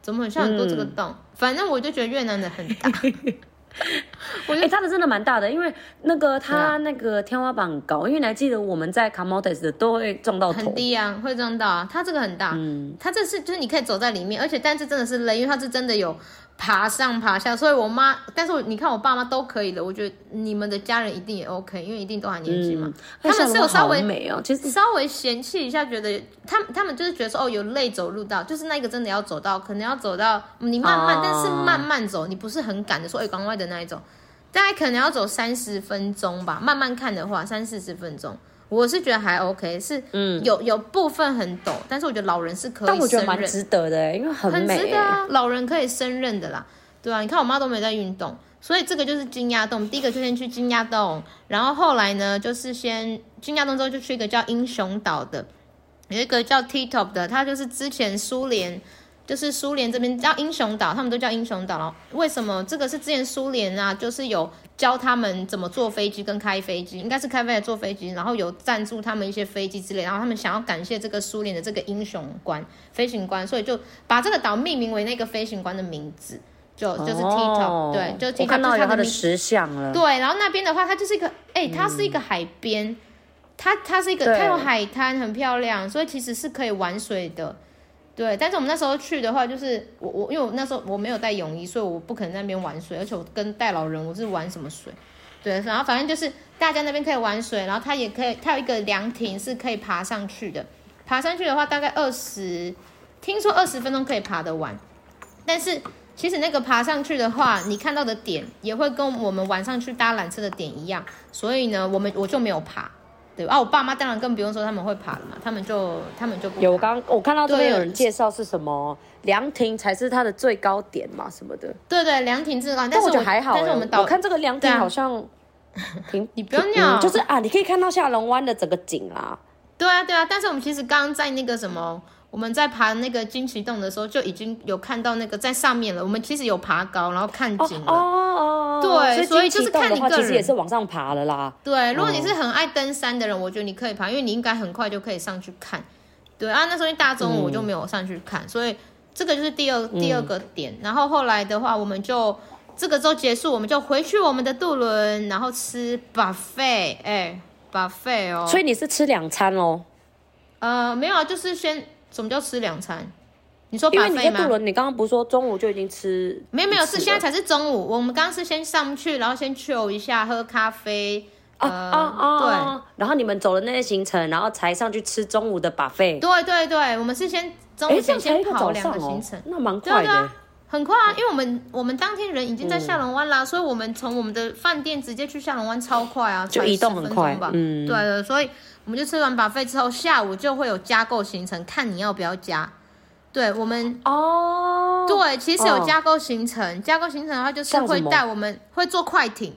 [0.00, 1.08] 怎么很像很多这个洞？
[1.08, 2.88] 嗯、反正我就觉得越南的很大。
[4.46, 11.66] 我觉得、欸、它的真的蛮大的，因为那个它那个天花板很高，因为你还记得我们在 Camotes 的都会撞到头，很低啊，会撞到。
[11.66, 11.88] 啊。
[11.90, 16.16] 它这个很大，嗯，它这是就是你可以走在里面，而且但是真的是累，因为它是真的有
[16.62, 22.94] 爬上爬下，所以我妈，但是我你看我爸妈都可以的，我觉得你们的家人一定也 OK，因为一定都还年轻嘛、嗯。
[23.20, 34.00] 他们是有稍微美哦，其实稍微嫌弃一下，觉得他们他们就是觉得说哦有累走路到，就是那个真的要走到，可能要走到你慢慢，哦、但是慢慢走，你不是很赶的说哎赶快的那一种。
[34.52, 38.38] 大概可能要走三十分钟吧，慢慢看的话，三四十分钟，
[38.72, 46.64] 我是觉得还 OK，是嗯，有有部分很陡，但是我觉得老人是可以，但我觉得蛮值得的，因为很美，很值得啊，老人可以胜任的啦，
[47.02, 55.44] 对啊，你看我妈都没在运动，所以这个就是惊讶洞，第一个就先去惊讶洞，然后后来呢，就是先惊讶洞之后就去一个叫英雄岛的，
[56.08, 58.80] 有一个叫 T-top 的，它就是之前苏联。
[59.24, 61.78] 就是苏联这边叫英雄岛，他们都叫英雄岛。
[61.78, 63.94] 然后为什么这个是之前苏联啊？
[63.94, 64.50] 就是有
[64.82, 70.02] 教他们怎么坐飞机跟开飞机，应该是开飞机坐飞机，然后有赞助他们一些飞机之类。
[70.02, 76.40] 然后他们想要感谢这个苏联的这个英雄官飞行官，所以就把这个岛命名为那个飞行官的名字，
[76.74, 79.92] 就就是哦、对，就我看到有他的石像了。
[79.92, 82.96] 对，然后那边的话，它就是一个，哎、欸，它是一个海边，嗯、
[83.56, 87.54] 它它是一个，它有海滩，很漂亮，所以其实是可以玩水的。
[88.22, 94.92] 对，但是我们那时候去的话，就是我我因为我那时候我没有带泳衣，所以我不可能那边玩水，而且我跟带老人，我是玩什么水？
[95.42, 100.64] 对，然后反正就是大家那边可以玩水，然后它也可以，它有一个凉亭是可以爬上去的，
[101.04, 102.72] 爬上去的话大概二十，
[103.20, 104.78] 听说二十分钟可以爬得完，
[105.44, 105.82] 但是
[106.14, 112.88] 其实那个爬上去的话，你看到的点也会跟我们晚上去搭缆车的点一样，所以呢，我们我就没有爬。
[113.36, 116.72] 对啊，我爸妈当然更不用说，他们会爬了嘛，他们就他们就不有。
[116.72, 121.74] 我刚我看到这边有人介绍是什么凉亭才是它的最高点嘛，什么的。
[121.88, 123.54] 对对，凉亭最高，但是我觉得还好。
[123.54, 125.24] 但是我们岛，我看这个凉亭好像
[126.10, 129.38] 挺， 你不要尿、嗯，就是啊，你可以看到下龙湾的整个景啊。
[129.78, 132.00] 对啊对啊，但是我们其实刚刚在那个什么。
[132.32, 136.02] 我们在爬那个惊奇洞的时候，就已经有看到那个在上面了。
[136.02, 137.92] 我们其实有爬高，然后看景了。
[137.92, 140.18] 哦哦，对，所以就是看你个人。
[140.18, 141.52] 其实也是往上爬了啦。
[141.62, 145.84] 对，如果你是很爱登山的人，我觉得你可以爬，因为你应该很快就可以上去看。
[146.38, 148.74] 对啊，那时候一大中午我就没有上去看，嗯、所以
[149.14, 150.74] 这个就是第二第二个点。
[150.80, 152.34] 然后后来的话，我们就
[152.74, 157.38] 这个周结束，我们就回去我们的渡轮，然后吃 buffet，哎
[157.70, 158.46] ，buffet 哦。
[158.48, 159.82] 所以你是吃两餐哦？
[160.60, 161.88] 呃，没有啊，就是先。
[162.12, 163.10] 什么叫吃两餐？
[163.70, 164.06] 你说 buffet 吗？
[164.08, 166.44] 因为你在渡轮，你刚刚不是说中午就已经吃？
[166.50, 167.88] 没有没有，是现在才是中午。
[167.88, 171.26] 我们刚刚是先上去，然后先 chill 一下，喝咖啡。
[171.56, 172.40] 啊、呃、啊啊！
[172.40, 176.18] 对，然后你们走了那些行程，然后才上去吃中午的 buffet。
[176.18, 180.08] 对对对，我们是先中午先先跑两个行程，那蛮快的。
[180.08, 180.34] 对啊，
[180.66, 187.50] 很快啊，因为我们我们当天人已经在下龙湾啦，嗯，所以我们从我们的饭店直接去下龙湾超快啊，就移动很快吧。
[187.54, 188.50] 嗯，对对，所以。
[188.84, 192.70] 我们就吃完 buffet 之后，下午就会有加购行程，看你要不要加。
[193.32, 199.54] 对我们哦，对，其实有加购行程，哦、加购行程的话就是会带我们会坐快艇。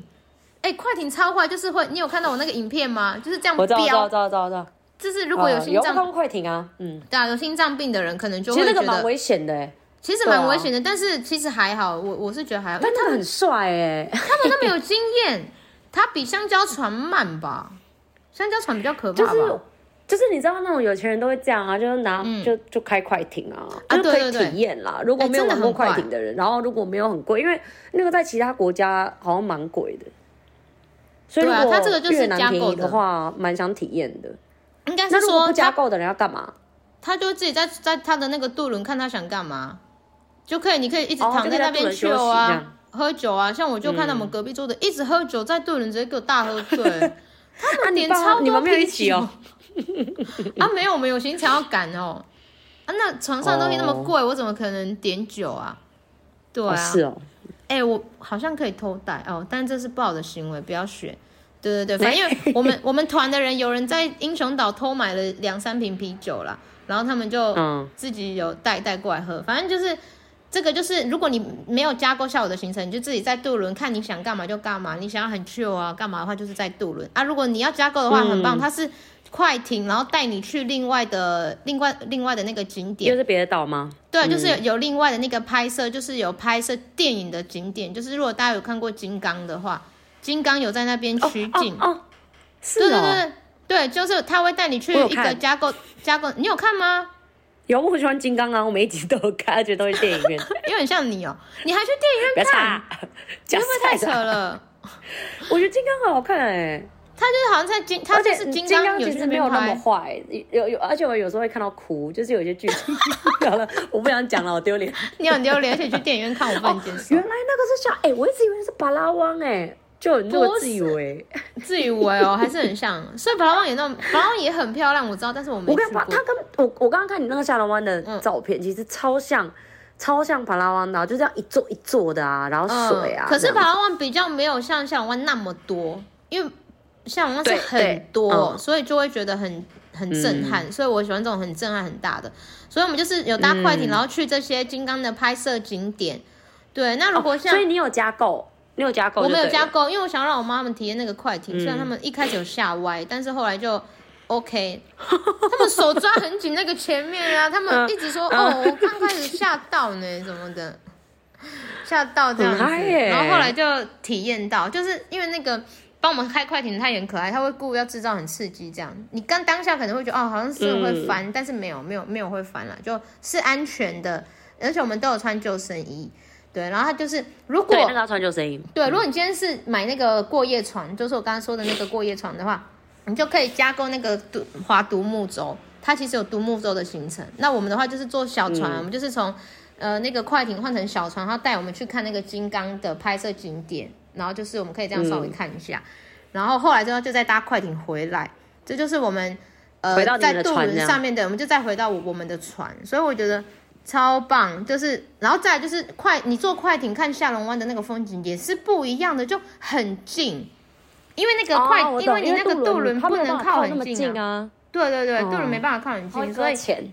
[0.61, 3.17] 哎，快艇超快，就是会，你有看到我那个影片吗？
[3.23, 3.63] 就是这样飙。
[3.63, 4.67] 我知道，知道，知道，知道，知道。
[4.97, 9.69] 就是如果有心脏、呃、有快艇啊，嗯，对啊，有心脏病的人可能就会觉得其实那个蛮危险的，
[10.01, 15.51] 其实蛮危险的，但是其实还好，我我是觉得还好，但他很帅哎，他们那么有经验，
[15.91, 17.71] 他比香蕉船慢吧。
[18.35, 19.31] 香蕉船比较可怕吧？
[19.31, 19.59] 就是
[20.07, 25.01] 就是你知道那种有钱人都会这样啊，就是拿、嗯、就就开快艇啊，就是可以体验啦、啊。
[25.03, 27.59] 如果没有玩过快艇的人，然后如果没有很贵，因为
[27.93, 30.05] 那个在其他国家好像蛮贵的。
[31.27, 31.73] 所以如果
[32.11, 34.29] 越南便宜的话，蛮想体验的。
[34.85, 36.53] 应该是说不加购的人要干嘛？
[37.01, 39.79] 他就自己在在他的那个渡轮看他想干嘛，
[40.45, 43.51] 就可以你可以一直躺在那边休啊，喝酒啊。
[43.51, 47.11] 像我就看他们隔壁桌的、嗯、一直喝酒，在渡轮直接给我大喝醉。
[47.57, 49.29] 他们点超多啤酒，你们没有一起哦？
[50.59, 52.23] 啊，没有，我们有行程要赶哦。
[52.85, 54.29] 啊，那床上的东西那么贵，oh.
[54.29, 55.77] 我怎么可能点酒啊？
[56.53, 57.17] 对啊，oh, 是哦。
[57.67, 61.17] 哎、欸，我好像可以偷带哦，但这是不好的行为，不要学。
[61.61, 67.55] 对对对，反正因为我们我们团的人有人在英雄岛偷买了两三瓶啤酒啦，然后他们就
[67.95, 69.41] 自己有带带过来喝。
[69.41, 69.97] 反正就是
[70.55, 74.95] 这个，就是如果你没有加购下午的行程，你就自己在渡轮看你想干嘛就干嘛。
[74.95, 77.23] 你想要很 chill 啊，干嘛的话就是在渡轮啊。
[77.23, 78.89] 如果你要加购的话，很棒，它是。
[79.31, 83.91] 快艇，然后带你去另外的、另外、另外的那个景点，又是别的岛吗？
[84.09, 87.93] 对，就是有有另外的那个拍摄，就是有拍摄电影的景点。
[87.93, 89.81] 就是如果大家有看过《金刚》的话，
[90.25, 91.75] 《金刚》有在那边取景。
[91.81, 91.99] 哦，
[92.61, 92.87] 是哦。
[92.87, 93.31] 对对对
[93.67, 97.09] 对，就是他会带你去一个加购加购，你有看吗？
[97.67, 100.39] 有，我很喜欢《金刚》啊，我每一集都有看，而且都是电影院。
[100.67, 102.81] 因为很像你哦，你还去电影院看？
[102.89, 104.61] 会不会太扯了？
[105.49, 106.83] 我觉得《金刚》很好看哎。
[107.17, 112.93] 他就是好像在金，他就是金刚，其实没有那么坏，有有，而且我有时候会看到哭，就是有一些剧情。
[113.49, 114.93] 好了，我不想讲了，我丢脸。
[115.17, 117.15] 你很丢脸，而且去电影院看我不能接受。
[117.15, 121.25] 原来那个是像，哎，我一直以为是巴拉望，哎，就那么自以为，
[121.63, 123.05] 自以为哦，还是很像。
[123.17, 125.71] 所以法拉旺也那，巴拉望也很漂亮，我知道，但是我没。
[125.71, 129.49] 我跟他跟我我刚刚看你那个下龙湾的照片，其实超像，
[129.97, 133.25] 超像巴拉望的，就这样一座一座的啊，然后水啊。
[133.27, 136.51] 可是巴拉旺比较没有像下龙湾那么多，因为。
[137.07, 142.31] 像那是很多，嗯、所以就会觉得很很震撼，嗯、所以我喜欢这种很震撼很大的。
[142.67, 146.19] 所以我们就是有搭快艇，嗯、然后去这些金刚的拍摄景点。
[146.73, 149.21] 对，那如果像、哦、所以你有加购，你有加购？
[149.21, 151.57] 我没有加购，因为我想要让我妈妈们体验那个快艇。
[151.57, 153.81] 嗯、虽然他们一开始有吓歪，但是后来就
[154.27, 154.81] OK。
[154.97, 160.79] 他们手抓很紧那个前面啊，他们一直说、嗯、哦，我刚开始吓到呢， 什么的，
[161.83, 162.63] 吓到这样子。
[162.63, 163.63] 然后后来就
[164.01, 165.63] 体验到，就是因为那个。
[166.01, 174.23] 帮我们开快艇，他也很可爱，他会故意要制造很刺激，这样你刚当下可能会觉得哦，好像是会翻，嗯、但是没有，没有，没有会翻了，就是安全的，
[174.61, 176.11] 而且我们都有穿救生衣，
[176.55, 182.63] 对，然后它就是如果对，那个要穿救生衣，对，如果你今天是买那个过夜船，就是我刚刚说的那个过夜船的话，
[183.05, 189.31] 你就可以加购那个独划独木舟，它其实有独木舟的行程，那我们的话就是坐小船，嗯、我们就是从
[189.77, 193.91] 呃那个快艇换成小船，然后带我们去看那个金刚的拍摄景点。
[194.17, 195.91] 然后就是我们可以这样稍微看一下，嗯、
[196.31, 198.31] 然后后来之后就再搭快艇回来，
[198.65, 199.37] 这就是我们
[199.81, 203.43] 呃在渡轮上面的，我们就再回到我们的船，所以我觉得
[203.85, 204.65] 超棒。
[204.65, 210.49] 就是然后再来就是快，你坐快艇看下龙湾的那个风景也是不一样的，就很近，
[211.15, 214.49] 因为那个快，哦、因为你那个渡轮不能靠很近啊。
[214.71, 216.91] 对对对，渡轮没办法靠很近，所以钱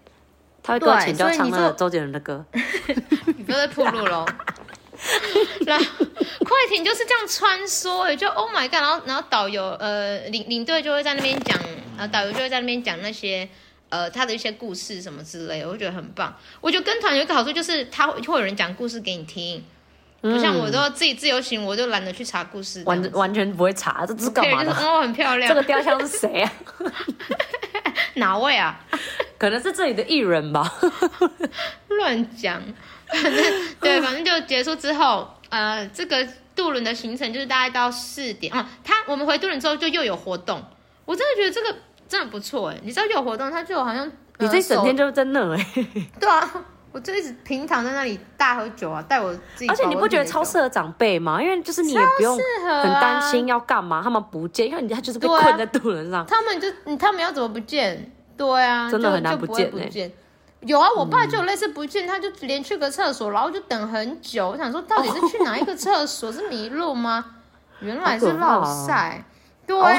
[0.62, 2.44] 他会多钱就要唱了周杰伦的歌，
[3.36, 4.24] 你不要再铺路喽。
[5.66, 5.84] 然后
[6.44, 8.74] 快艇就是这样穿梭，也就 Oh my God！
[8.74, 11.58] 然后然后导游呃领领队就会在那边讲，
[11.98, 13.48] 呃导游就会在那边讲那些
[13.92, 16.34] 呃他的一些故事什么之类的，我觉得很棒。
[16.62, 19.62] 我觉得跟团有一个好处就是他会会有人讲故事给你听，
[20.22, 24.72] 不像我都自己自由行，我就懒得去查故事，完完全不会查，这是干嘛的？
[24.72, 25.48] 就是、哦，很漂亮。
[25.48, 26.52] 这个雕像是谁啊？
[28.14, 28.80] 哪位啊？
[29.36, 30.72] 可能是这里的艺人吧。
[31.88, 32.62] 乱讲。
[33.08, 36.26] 反 正对，反正就结束之后，呃，这个
[36.56, 38.66] 渡轮的行程就是大概到四点啊。
[38.82, 40.64] 他我们回渡轮之后就又有活动，
[41.04, 42.78] 我真的觉得这个真的不错哎。
[42.82, 45.66] 你知道又有活动，他就好像、呃、你这一整天就是在那哎。
[46.20, 46.50] 对啊，
[46.92, 49.68] 我就一直平躺在那里大喝酒啊，带我自己。
[49.68, 51.42] 而且你不觉得超适合长辈吗？
[51.42, 56.26] 因为就是你也不用很担心要干嘛，他们不见，因为你他就是被困在渡轮上。
[56.26, 58.12] 他们就他们要怎么不见？
[58.36, 60.12] 对啊，真的很难不见。
[60.60, 64.50] 有啊，我爸就有类似不见，他就连去个厕所，然后就等很久。
[64.50, 66.30] 我想说，到底是去哪一个厕所？
[66.30, 67.24] 是迷路吗？
[67.80, 69.24] 原来是落赛。
[69.66, 69.96] 对啊，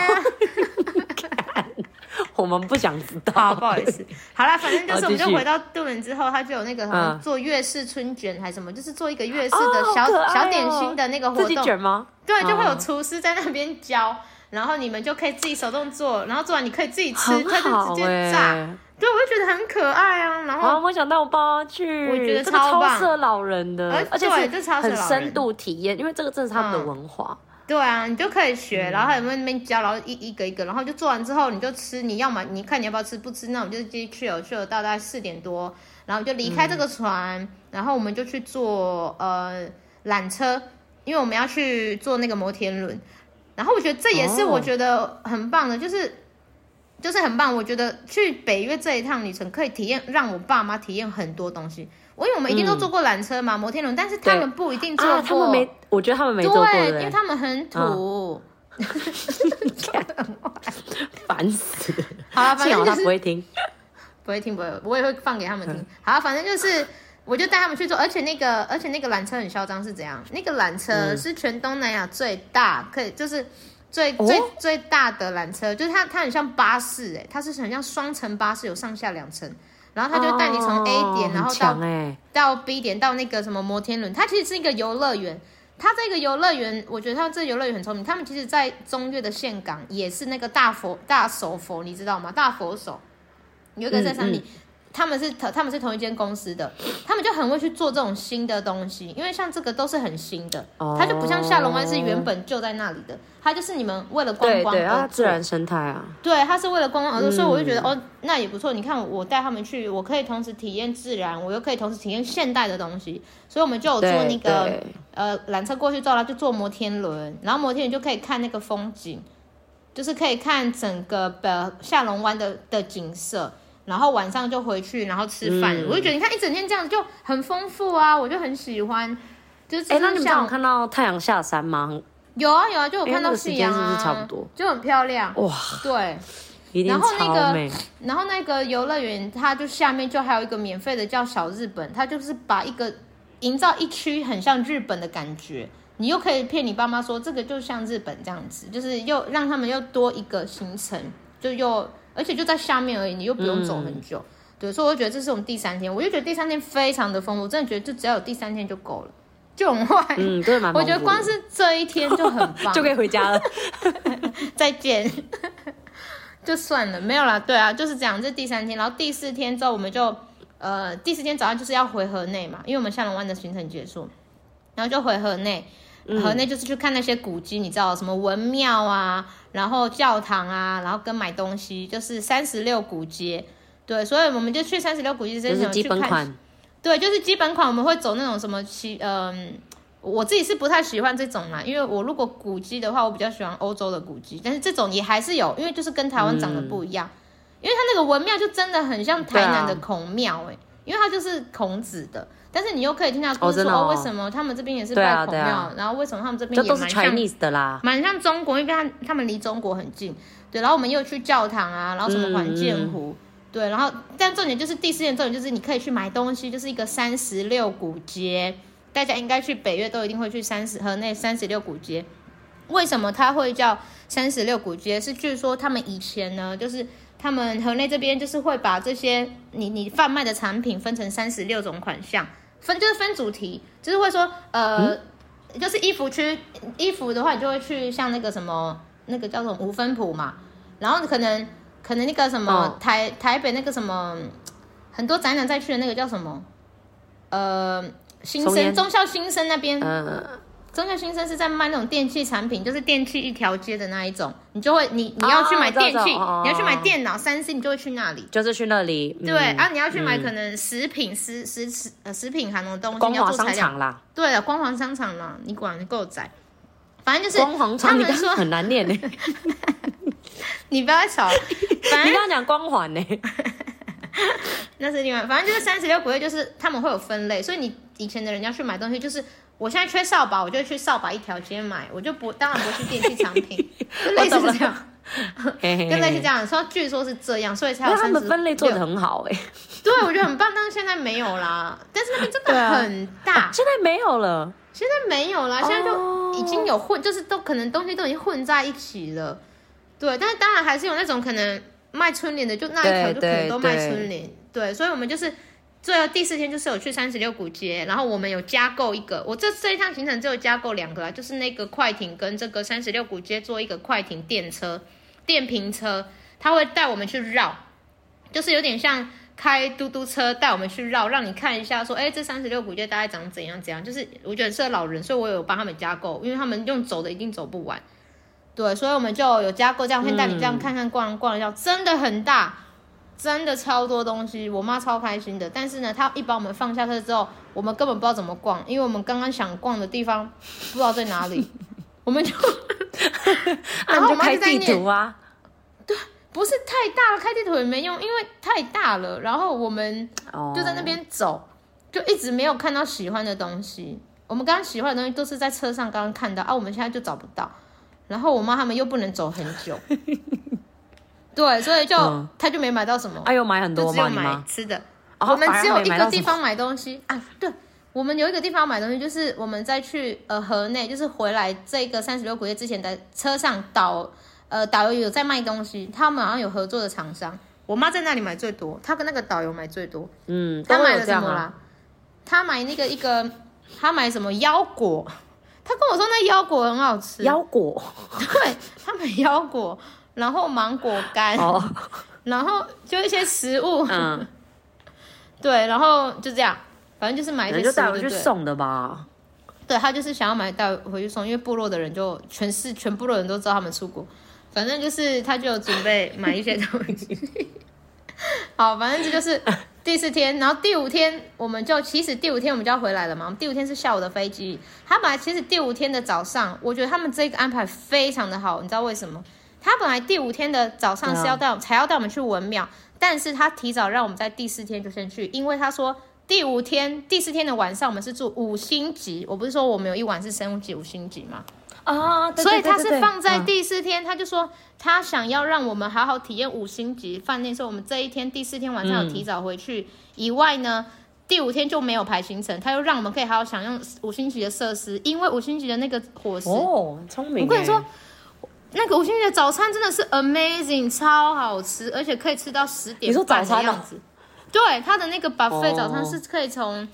[2.36, 3.34] 我们不想知道。
[3.34, 4.06] 好，不好意思。
[4.34, 11.46] 好啦，反正就是，我们就回到渡轮之后，他就有那个什么做粤式春卷还是什么，就是做一个粤式的小小点心的那个活动。
[11.46, 12.08] 自己卷吗？
[12.26, 14.16] 对，就会有厨师在那边教，
[14.52, 18.54] 然后你们就可以自己手动做，然后做完你可以自己吃，他就直接炸。
[19.00, 27.38] 对，我就觉得很可爱啊，然后我想到我爸妈去，我觉得超棒，超适合老人的，而且是很深度体验，因为这个正是他们的文化。
[27.66, 35.74] 对啊，你就可以学，然后还有没有那边教，然后一一个一个，然后就做完之后你就吃，你要么你看你要不要吃，不吃那我们就继续去了，去了到大概四点多，
[36.06, 39.68] 然后就离开这个船，然后我们就去坐呃
[40.06, 40.62] 缆车，
[41.06, 43.00] 因为我们要去坐那个摩天轮，
[43.56, 46.20] 然后我觉得这也是我觉得很棒的，就是。
[47.02, 51.90] 就是很棒，我觉得去北约这一趟旅程可以体验，让我爸妈体验很多东西。
[52.16, 55.22] 我因为我们一定都坐过缆车嘛，摩天轮，但是他们不一定坐过。
[55.22, 58.42] 他们没，我觉得他们没坐过，对，因为他们很土。
[61.28, 61.94] 烦死！
[62.32, 63.44] 好了，反正他不会听。
[64.24, 65.86] 不会听，不会，我也会放给他们听。
[66.02, 66.84] 好，反正就是，
[67.24, 70.24] 我就带他们去坐，而且那个，而且那个缆车很嚣张，是怎样？
[70.32, 73.46] 那个缆车是全东南亚最大，可以就是
[73.92, 79.54] 最、哦、最最大的缆车，就是它它很像巴士，哎，它是很像双层巴士，有上下两层，
[79.94, 81.78] 然后他就带你从 A 点，哦、然后到
[82.34, 85.40] 到 B 点，到那个什么摩天轮，它其实是一个游乐园。
[85.78, 88.04] 它这个游乐园，我觉得它这个游乐园很聪明。
[88.04, 92.32] 他们其实，在中越的岘港也是那个大佛大手佛，你知道吗？
[92.32, 93.00] 大佛手。
[93.76, 94.48] 有一个在山里，嗯嗯、
[94.94, 96.72] 他们是他们是同一间公司的，
[97.04, 108.72] 他们就很会去做这种新的东西，因为像这个都是很新的，哦、它就不像下龙湾是原本就在那里的，它就是你们为了观光而对，对自然生态啊，对，它是为了观光而做，嗯、所以我就觉得哦，那也不错。
[108.72, 113.20] 你看我带他们去，我可以同时体验自然，我又可以同时体验现代的东西，
[113.50, 114.80] 所以我们就有坐那个
[115.16, 119.24] 呃缆车过去之后，就坐摩天轮，然后摩天轮就可以看那个风景，
[119.96, 123.52] 就是可以看整个的下龙湾的的景色。
[123.86, 125.76] 然后晚上就回去，然后吃饭。
[125.76, 129.18] 嗯、我就觉得你看一整天这样子就很丰富啊，我就很喜欢。
[129.68, 132.00] 就是哎，那你们有看到太阳下山吗？
[132.36, 135.52] 有啊有啊，就有看到夕阳啊，是是差不多，就很漂亮哇。
[135.82, 136.18] 对，
[136.86, 137.72] 然后那个，
[138.02, 142.94] 然后那个游乐园，它就下面就还有一个免费的叫小日本，它就是把一个
[143.40, 145.68] 营造一区很像日本的感觉，
[145.98, 151.02] 你又可以骗你爸妈说这个就像日本这样子，就是又让他们又多一个行程，
[151.40, 151.90] 就又。
[152.14, 159.12] 而且就在下面而已，你又不用走很久，嗯、对，所以我觉得这是我们第三天，我就觉得第三天非常的丰富，真的觉得就只要有第三天就够了，
[159.56, 160.72] 就很坏，嗯，对，蛮。
[160.76, 163.42] 我觉得光是这一天就很棒， 就可以回家了，
[164.56, 165.12] 再见，
[166.44, 170.16] 就算了，没有啦，对啊，就是这样，这是第三天，然后第四天之后我们就，
[170.58, 174.08] 呃，第四天早上就是要回河内嘛，因为我们下龙湾的行程结束，
[174.76, 175.66] 然后就回河内。
[176.08, 183.46] 河内就是去看那些古迹，你知道什么文庙啊，然后教堂啊，然后跟买东西，就是三十六古街。
[183.86, 186.36] 对，所以我们就去三十六古街之前去看。
[186.82, 189.54] 对，就是基本款，我们会走那种什么西，嗯，
[190.02, 197.20] 我自己是不太喜欢这种啦，因为我如果古迹的话，我比较喜欢欧洲的古迹，但是这种也还是有，因为就是跟台湾长得不一样，嗯、
[197.62, 202.28] 因为它那个文庙就真的很像台南的孔庙，诶、欸，因为它就是孔子的。
[202.56, 210.16] 但是你又可以听到故事说，哦哦、为什么他们这边也是拜孔庙，啊啊、然后为什么他们这边也蛮像 Chinese 的啦，蛮像中国，因为他他们离中国很近，
[210.52, 210.62] 对。
[210.62, 213.18] 然后我们又去教堂啊，然后什么环建湖，嗯、
[213.52, 213.70] 对。
[213.70, 218.56] 然后但重点就是第四点重点就是你可以去买东西，就是一个三十六古街，
[218.94, 222.06] 大家应该去北越都一定会去三十和那三十六古街。
[222.68, 225.02] 为什么它会叫三十六古街？
[225.02, 226.86] 是据说他们以前呢，就是
[227.18, 232.28] 他们河内这边就是会把这些你你贩卖的产品分成三十六种款项。
[232.64, 234.90] 分就是分主题，就是会说，呃，
[235.54, 236.40] 嗯、就是衣服区，
[236.78, 240.34] 衣服的话，你就会去像那个什么，那个叫什么五分埔嘛，
[240.80, 241.48] 然后可能
[241.84, 244.18] 可能那个什么、哦、台台北那个什么，
[244.92, 246.44] 很多展览在去的那个叫什么，
[247.30, 247.84] 呃，
[248.24, 249.80] 新生中校新生那边。
[249.80, 250.26] 嗯
[250.74, 259.16] 中校新生是在卖那种电器产品，就是电器一条街的那一种，你就会你你要去买电器，哦、你要去买电脑、三 C，你就会去那里，就是去那里。
[259.24, 264.02] 对，嗯、啊，你要去买可能食品、食食食呃食品行的东西，光华商场啦。
[264.16, 266.32] 对了，光华商场啦，你管你够窄，
[267.06, 269.00] 反正就是光华商场，他们说很难念呢。
[270.70, 271.30] 你不要吵，
[271.92, 273.08] 反正你刚刚讲光环呢，
[274.80, 279.24] 那是另外，反正就是三十六古街，就是他们会有分类，所以你以前的人要去买东西就是。
[279.58, 283.70] 我现在缺扫把，我就去扫把一条街买，我就不当然不去电器产品，
[284.18, 284.76] 类似这样，
[285.62, 289.40] 跟类似这样说，据说是这样，所以才有他们分类做的很好哎、欸，
[289.84, 299.40] 对，我觉得很棒，但是现在没有啦，但是那边真的很大，啊、现在没有了，现在没有啦，现在就已经有混，就是都可能东西都已经混在一起了，
[299.98, 305.34] 对，但是当然还是有那种可能卖春联的，就那一条就可能都卖春联，对，所以我们就是。
[305.84, 314.82] 最后第四天就是有去三十六古街，然后我们有加购一个，我这这一趟行程只有加购两个啊，就是那个快艇跟这个三十六古街做一个快艇电车、
[315.26, 316.08] 电瓶车，
[316.40, 317.54] 他会带我们去绕，
[318.32, 327.78] 就是有点像开嘟嘟车带我们去绕，让你看一下说，哎，这三十六古街大概长怎样怎样，就是我觉得适合老人，所以我有帮他们加购，因为他们用走的一定走不完，
[328.56, 332.60] 对，所以我们就有加购这样，会带你这样看看逛逛一下，真的很大。
[333.18, 335.50] 真的超多东西，我妈超开心的。
[335.50, 340.30] 但是呢，她一把我们放下车之后，我们根本不知道怎么逛，因为我们刚刚想逛的地方
[340.72, 341.50] 不知道在哪里，
[342.04, 342.34] 我们就，
[343.88, 345.16] 然后我妈就开地图啊。
[345.86, 345.96] 对，
[346.32, 349.20] 不是太大了，开地图也没用，因为太大了。
[349.22, 350.10] 然后我们
[350.56, 351.48] 就在那边走，
[351.92, 354.02] 就一直没有看到喜欢的东西。
[354.28, 357.52] 我们刚刚喜欢的东西都是在车上刚刚看到啊，我们现在就找不到。
[358.08, 359.80] 然后我妈他们又不能走很久。
[361.36, 363.22] 对，所以就、嗯、他就没买到什么。
[363.26, 364.76] 哎呦，买很多只有买吃的。
[365.20, 367.22] 哦、我们只有一个地方买东西啊。
[367.40, 367.52] 对，
[367.92, 374.10] 我们有一个地方买东西，就是我们在去呃河内，就是回来这个三十六个月之前的车上导
[374.50, 377.38] 呃导游有在卖东西，他们好像有合作的厂商。
[377.66, 380.10] 我妈在那里买最多，她跟那个导游买最多。
[380.28, 381.54] 嗯，她买了什么啦？
[382.26, 383.32] 她买那个一个，
[383.80, 385.06] 她买什么腰果？
[385.64, 387.24] 她跟我说那腰果很好吃。
[387.24, 387.82] 腰果？
[388.20, 388.56] 对，
[388.86, 389.80] 她买腰果，
[390.14, 391.64] 然后芒果干，哦、
[392.24, 393.86] 然后就一些食物。
[393.90, 394.26] 嗯，
[395.42, 396.56] 对，然后就这样，
[397.00, 399.06] 反正就是买一些食物就带回去送的吧。
[399.68, 404.06] 对，他就是想要买带回去送，因为部落的人就全是全部的人都知道他们出国。
[404.52, 407.18] 反正就是，他就准备买一些东西。
[408.56, 409.42] 好，反正这就是
[409.84, 413.26] 第四天，然后第五天我们就其实第五天我们就要回来了嘛。
[413.26, 414.60] 我们第五天是下午的飞机。
[414.86, 419.24] 他本来其实第五天的早上，我觉得他们这个安排非常的好，你知道为什么？
[419.64, 422.68] 他本来第五天的早上是要带、嗯、才要带我们去文庙，
[423.00, 425.96] 但是他提早让我们在第四天就先去，因为他说
[426.28, 431.46] 第五天第四天的晚上我们是住五星级，我不是说我们有一晚是升级五星级吗？
[431.86, 434.50] 啊，所以他是放在第四天，他就说
[434.80, 439.88] 他想要让我们好好体验五星级饭店，所以我们这一天第四天晚上有提早回去。
[440.16, 440.86] 以外呢，
[441.28, 447.44] 第五天就没有排行程，他又让我们可以好好享用五星级的设施，因为五星级的那个伙食哦，聪明。
[447.44, 447.84] 我跟你说，
[448.74, 454.00] 那个五星级的早餐真的是 amazing，超好吃，而且可以吃到十点半的样子。
[454.52, 456.88] 对，他的那个 buffet 早餐是可以从。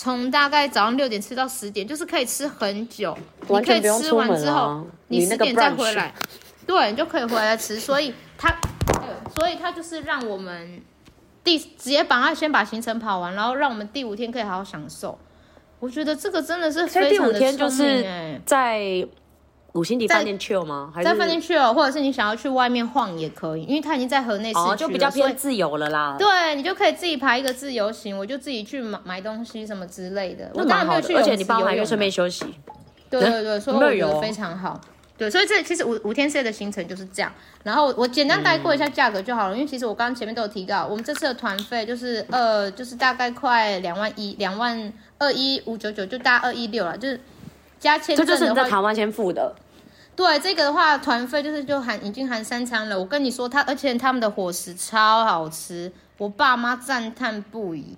[0.00, 3.18] 从大概早上六点吃到十点，就是可以吃很久。
[3.48, 6.14] 你可以吃完之后，你十点再回来，
[6.64, 7.80] 对，你就可以回来吃。
[7.80, 8.48] 所以他，
[8.86, 10.80] 对，所以他就是让我们
[11.42, 15.18] 第直接把他先把行程跑完，然后让我们第五天可以好好享受。
[15.80, 19.04] 我觉得这个真的是非常的天就是在。
[19.74, 20.92] 五星级饭店去了吗？
[21.04, 26.16] 在饭店去了，或者是你想要去外面晃也可以，因为它已经在河内市区了，就比较偏自由了啦。
[26.18, 30.50] 对，你就可以自己排一个自由行，我就自己去买买东西什么之类的。
[30.54, 32.44] 我当然没有去，而且你包还可以顺便休息。
[33.10, 34.80] 对对对，所以我觉得非常好。
[35.16, 37.32] 对，所以这其实五五天四夜的行程就是这样。
[37.64, 47.20] 然后我简单带过一下价格就好了，因为其实我刚刚前面都有提到，我们这次的团费就是呃，就是大概快两万一，两万二一五九九，就大概二一六了，就是
[47.78, 49.54] 加签证这就是你在台湾先付的。
[50.16, 52.98] 对这个的话，团费就是就含已经含三餐了。
[52.98, 57.96] 我跟你说，他而且他们的伙食超好吃，我爸妈赞叹不已，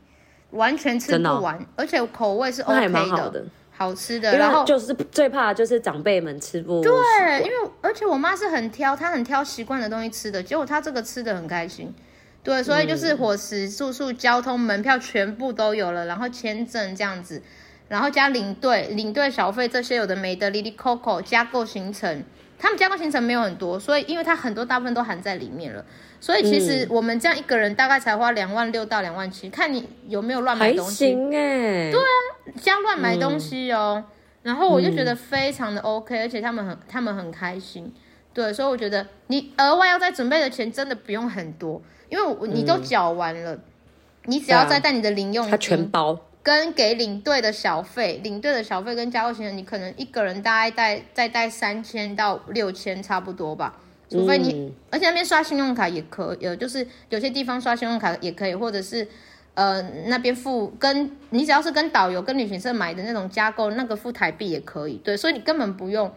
[0.51, 4.37] 完全吃不完，哦、而且口味是 OK 的，好，的好吃的。
[4.37, 6.93] 然后就是最怕的就是长辈们吃不对，
[7.39, 11.95] 因为而且我妈是很挑，她很挑习惯的东西吃的，结果她这个吃的很开心。
[12.43, 17.43] 对，所以就是伙食、住宿、交通、门票全部都有了，然后签证这样子。
[17.91, 22.23] 然后加领队、领队小费这些有的没的，，Lily Coco 加购行程，
[22.57, 25.85] 他们加购行程没有很多，所以因为它很多大部分都含在里面了，
[26.21, 31.07] 所以其实我们这样一个人大概才花两万六到两万七，看你有没有乱买东西。
[31.07, 31.91] 还行哎。
[31.91, 32.15] 对啊，
[32.63, 33.97] 加乱买东西哦。
[33.97, 34.05] 嗯、
[34.45, 37.93] 然后我就觉得非常的 OK，而且他们很他们很开心。
[38.33, 43.61] 对，所以我觉得你额外要再准备的钱真的不用很多，因为你都缴完了，嗯、
[44.27, 46.17] 你只要再带你的零用金，它全包。
[46.43, 53.79] 跟给领队的小费，领队的小费跟加购行程，你可能一个人大概带再带三千到六千差不多吧，
[54.09, 59.07] 除非你，嗯、而且那边刷信用卡也可以，呃，就是有些地方刷信用卡也可以，或者是
[59.53, 66.11] 呃那边付跟你只要是跟导游跟旅行社买的那种加购，那个付台币也可以，对，所以你根本不用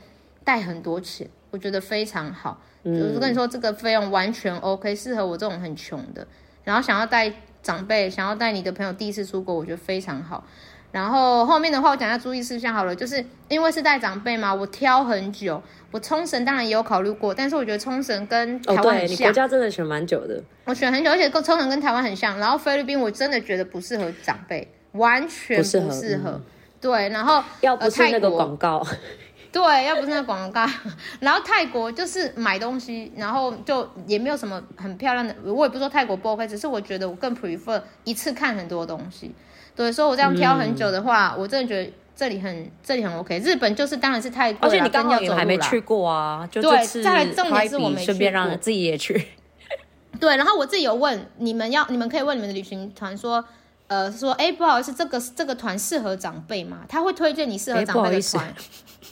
[0.46, 6.26] 带很多钱，我觉得非常好，嗯、就是跟你说这个费用完全 OK，适合我这种很穷的，
[6.64, 7.34] 然后想要带。
[7.64, 10.44] 长辈想要带你的朋友第一次出国，我觉得非常好。
[10.92, 15.60] 然后后面的话，我讲一下注意事项好了，就是因为是带长辈嘛，我挑很久。
[15.90, 18.98] 我冲绳当然也有考虑过，但是我觉得冲绳跟台湾很像。
[18.98, 20.44] 哦，对，你国家真的选蛮久的。
[20.66, 22.38] 我选很久，而且跟冲绳跟台湾很像。
[22.38, 25.92] 然后菲律宾我真的觉得不适合长辈，完全不适合。
[25.92, 26.42] 适合嗯、
[26.82, 28.86] 对，然后要不是那个广告。
[29.54, 30.66] 对，要不是那广告，
[31.22, 35.34] 然后泰国就是买东西，然后就也没有什么很漂亮的。
[35.46, 39.32] 我也不说泰国不 OK，只是我觉得我更 prefer 一次看很多东西。
[39.76, 43.38] 对，所以我这样挑很久的话，嗯、我真的觉得这里很这里很 OK。
[43.40, 49.28] 日本就是当然是泰国，而且你刚好也还没去过啊，就对，再来重点是我没顺便让自己也去。
[50.20, 53.44] 对，然后我自己有问你们要，你们可以问你们的旅行团说，
[53.86, 56.80] 呃，说哎不好意思，这个这个团适合长辈吗？
[56.90, 58.52] 他会推荐你适合长辈的团。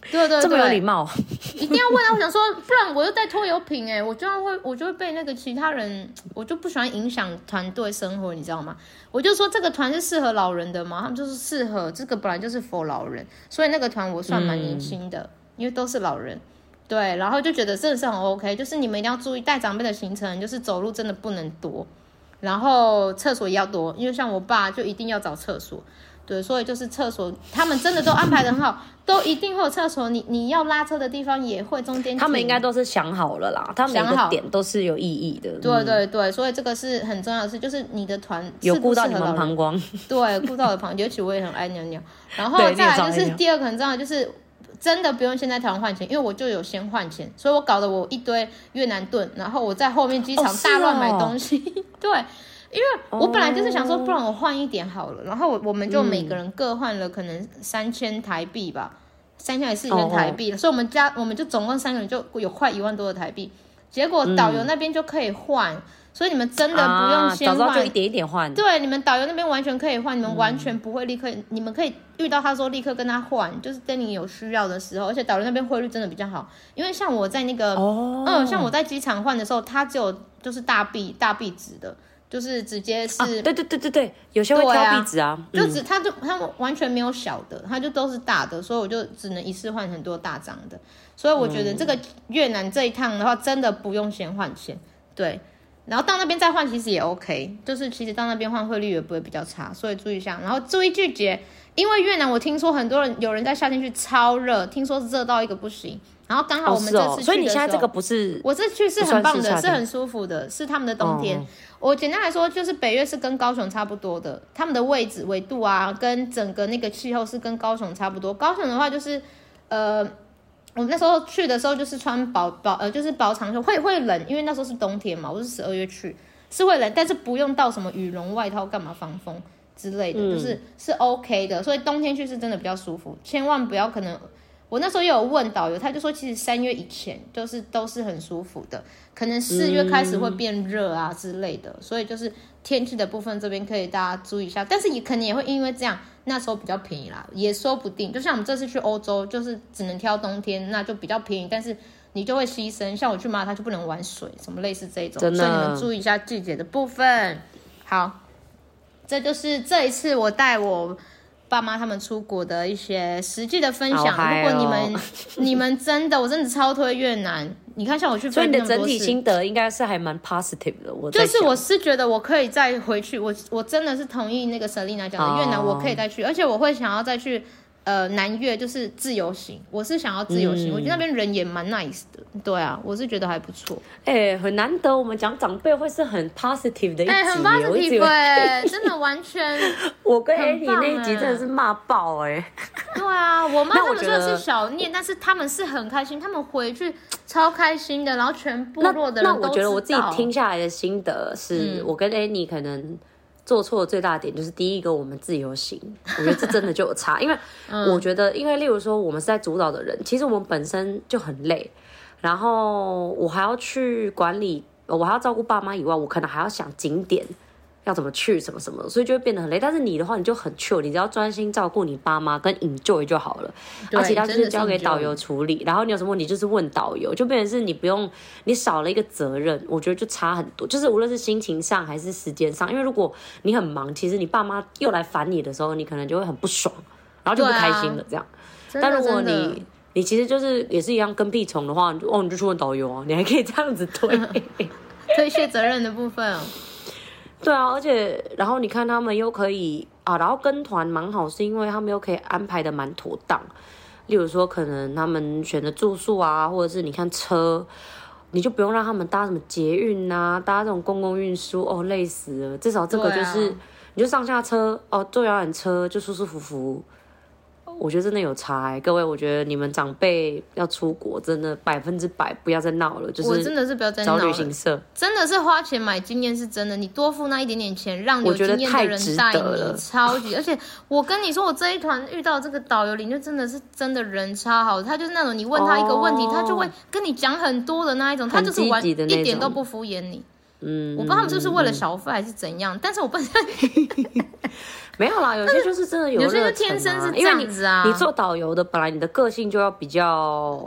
[0.09, 1.07] 对对对，这么有礼貌，
[1.53, 2.13] 一定要问啊！
[2.13, 8.75] 我想说，不然我又带拖油瓶哎，我就要会，我就会被那个其他人，我就不喜欢影响团队生活，你知道吗？
[9.11, 16.39] 我就说这个团是适合老人的嘛，他们就是适合这个本来就是 for 老人，所以那个团我算蛮年轻的，嗯、因为都是老人。
[16.87, 21.85] 对，然后就觉得真的是很 OK，就是你们一定要注意带长辈的行程，就是走路真的不能多，
[22.39, 25.81] 然后厕所也要多，因为像我爸就一定要找厕所。
[26.31, 30.07] 对，所以就是厕所，他们真的都安排的很好，都一定会有厕所。
[30.07, 32.17] 你你要拉车的地方也会中间。
[32.17, 35.51] 他们应该都是想好了啦，他们每个点都是有意义的。
[35.59, 39.77] 对对对，所以这个是很重要的事，就是你的团有顾到你们膀胱。
[40.07, 42.01] 对，顾到我的膀胱，尤其我也很爱尿尿。
[42.37, 44.31] 然后再来就是第二个很重要的，就是
[44.79, 51.57] 真的不用现在台湾换钱，因为我就有先换钱，所以我搞得我一堆越南盾，然后我在后面机场大乱买东西。
[51.57, 52.23] 哦哦、对。
[52.71, 55.17] 因为我本来就是想说，不然我换一点好了。
[55.19, 55.27] Oh.
[55.27, 58.97] 然后我我们就每个人各换了可能三千台币吧，
[59.37, 60.51] 三千还是四千台币。
[60.51, 60.59] Oh.
[60.59, 63.51] 所以我们家我们就总共三个人就有快一万多的台币。
[63.89, 65.81] 结果导游那边就可以换，嗯、
[66.13, 68.53] 所以你们真的不用先换，啊、就一点一点换。
[68.53, 75.07] 对，你们导游那边完全可以换，你们完全不会立刻，嗯、你们可以遇到他说立刻跟他换，就是等你有需要的时候。
[75.07, 78.25] 而且导游那边汇率真的比较好，因为像我在那个，oh.
[78.25, 81.93] 嗯，像我在机场换的时候，他只有就是大币大币值的。
[82.31, 90.79] 就是直接是，啊、对对对对对，有些会挑壁纸啊，就只它就它完全没有小的，它就都是大的，所以我就只能一次换很多大张的，
[91.17, 94.79] 所以我觉得这个越南这一趟的话，真的不用先换钱，
[95.13, 95.41] 对，
[95.85, 101.37] 然后到那边再换其实也 OK，就是其实到那边换汇率也不会比较差，所以注意一下，然后注意季节，
[101.75, 105.99] 因为越南我听说很多人有人在夏天去超热，听说是热到一个不行。
[106.27, 111.37] 然后刚好我们这次去的时候，哦哦，所以你现在这个不是，我这去是很棒的，是，是很舒服的，是他们的冬天。
[111.37, 111.45] 哦、
[111.81, 118.31] 我简单来说，就是北越是跟高雄差不多的，他们的位置纬度啊，跟整个那个气候是跟高雄差不多。
[118.33, 119.19] 高雄的话就是，
[119.67, 119.99] 呃，
[120.75, 126.15] 我们那时候去的时候就是穿薄薄呃，就是薄长袖，会会冷，因为那时候是冬天嘛，我是十二月去，
[126.51, 129.41] 是会冷，但是不用到什么羽绒外套干嘛防风
[129.75, 131.63] 之类的，嗯、就是是 OK 的。
[131.63, 134.17] 所以冬天去是真的比较舒服，千万不要可能。
[134.71, 138.81] 我那时候也有问导游，他就说其实三月以前就是都是很舒服的，
[139.13, 142.31] 可能四月开始会变热啊之类的，嗯、所以就是
[142.63, 148.13] 天气的部分这边可以大家注意一下，但是也可能也会因为这样那时候比较便宜啦，也说不定。
[148.13, 151.75] 就像我们这次去欧洲，就是只能挑冬天，那就比较便宜，但是
[152.13, 152.95] 你就会牺牲。
[152.95, 157.41] 像我去马他就不能玩水，什么类似这种，所以你们注意一下季节的部分。
[157.83, 158.21] 好，
[159.05, 160.97] 这就是这一次我带我。
[161.51, 165.01] 爸妈他们出国的一些实际的分享，哦、如果你们
[165.35, 167.53] 你们真的，我真的超推越南。
[167.75, 170.93] 你看，像我去，所以你的整体心得应该是还蛮 positive 的。
[170.93, 177.43] 我就是我是觉得我可以再回去，我我真的是同意那个 Selina 讲的，哦、越南我可以再去，而且我会想要再去。
[177.83, 183.75] 呃，南越就是自由行，我是想要自由行，嗯、我觉得那边人也蛮 nice 的，对啊，我是觉得还不错。
[184.05, 189.59] 哎、欸，很难得我们讲长辈会是很 positive 的一集，哎、欸，很 positive，哎，真的完全。
[190.03, 192.45] 我跟 Annie 那一集真的是骂爆哎、欸。
[192.93, 196.93] 对啊，我妈他们真的是小念，但是他们是很开心，他们回去
[197.25, 202.99] 超开心的，然后全部落的那，那我觉得我自己听下来的心得是，嗯、我跟 Annie 可能。
[203.45, 205.79] 做错的最大的点就是第一个，我们自由行，
[206.17, 207.37] 我觉得这真的就有差，因为
[207.91, 211.69] 我觉得，因为例如说我们是在主导的人，其实我们本身就很累，
[212.19, 217.25] 然后我还要去管理，我还要照顾爸妈以外，我可能还要想景点。
[217.83, 219.59] 要怎么去什么什么，所以就会变得很累。
[219.59, 223.53] 但是你的话，你就很 chill，你只要专心照顾你爸妈跟 enjoy 就好了。
[223.89, 225.63] 对而其他就是交给导游处理。
[225.65, 228.09] 然后你有什么问题就是问导游，就变成是你不用，
[228.43, 230.67] 你少了一个责任，我觉得就差很多。
[230.67, 233.11] 就是无论是心情上还是时间上，因为如果
[233.41, 236.73] 你很忙，其实你爸妈又来烦你的时候，你可能就会很不爽，
[237.23, 238.23] 然后就不开心了这样。
[238.23, 244.07] 啊、但如果你你其实就是也是一样跟屁虫的话，哦，你就去问导游啊，你还可以这样子推
[245.17, 246.39] 推卸责任的部分哦。
[247.43, 253.41] 对啊，而且然后你看他们又可以啊，然后跟团蛮好，是因为他们又可以安排的蛮妥当。
[254.07, 257.65] 例如说，可能他们选的住宿啊，或者是你看车，
[258.31, 262.57] 你就不用让他们搭什么捷运啊，搭这种公共运输哦，累死了。
[262.57, 263.55] 至少这个就是，
[263.93, 266.83] 你就上下车哦，坐摇缆车就舒舒服服。
[267.81, 274.21] 我觉得真的有差欸，各位，我觉得你们长辈要出国，真的百分之百不要再闹了，就是我真的是不要再闹了。
[274.21, 280.35] 找旅行社真的是花钱买经验是真的，你多付那一点点钱，让有经验的人带你，超级。
[280.35, 280.55] 而且
[280.87, 290.23] 我跟你说，我这一团遇到这个导游，领队真的是真的人超好，他就是那种你问他一个问题，哦、他就会跟你讲很多的那一种，他就是完一点都不敷衍你。
[290.61, 293.39] 嗯，我不知道他们是不是为了小费还是怎样，嗯、但是我不知道。
[294.97, 297.83] 没有啦，有些就是真的有、啊，有些是天生是这样子啊。
[297.85, 300.63] 你做导游的，本来你的个性就要比较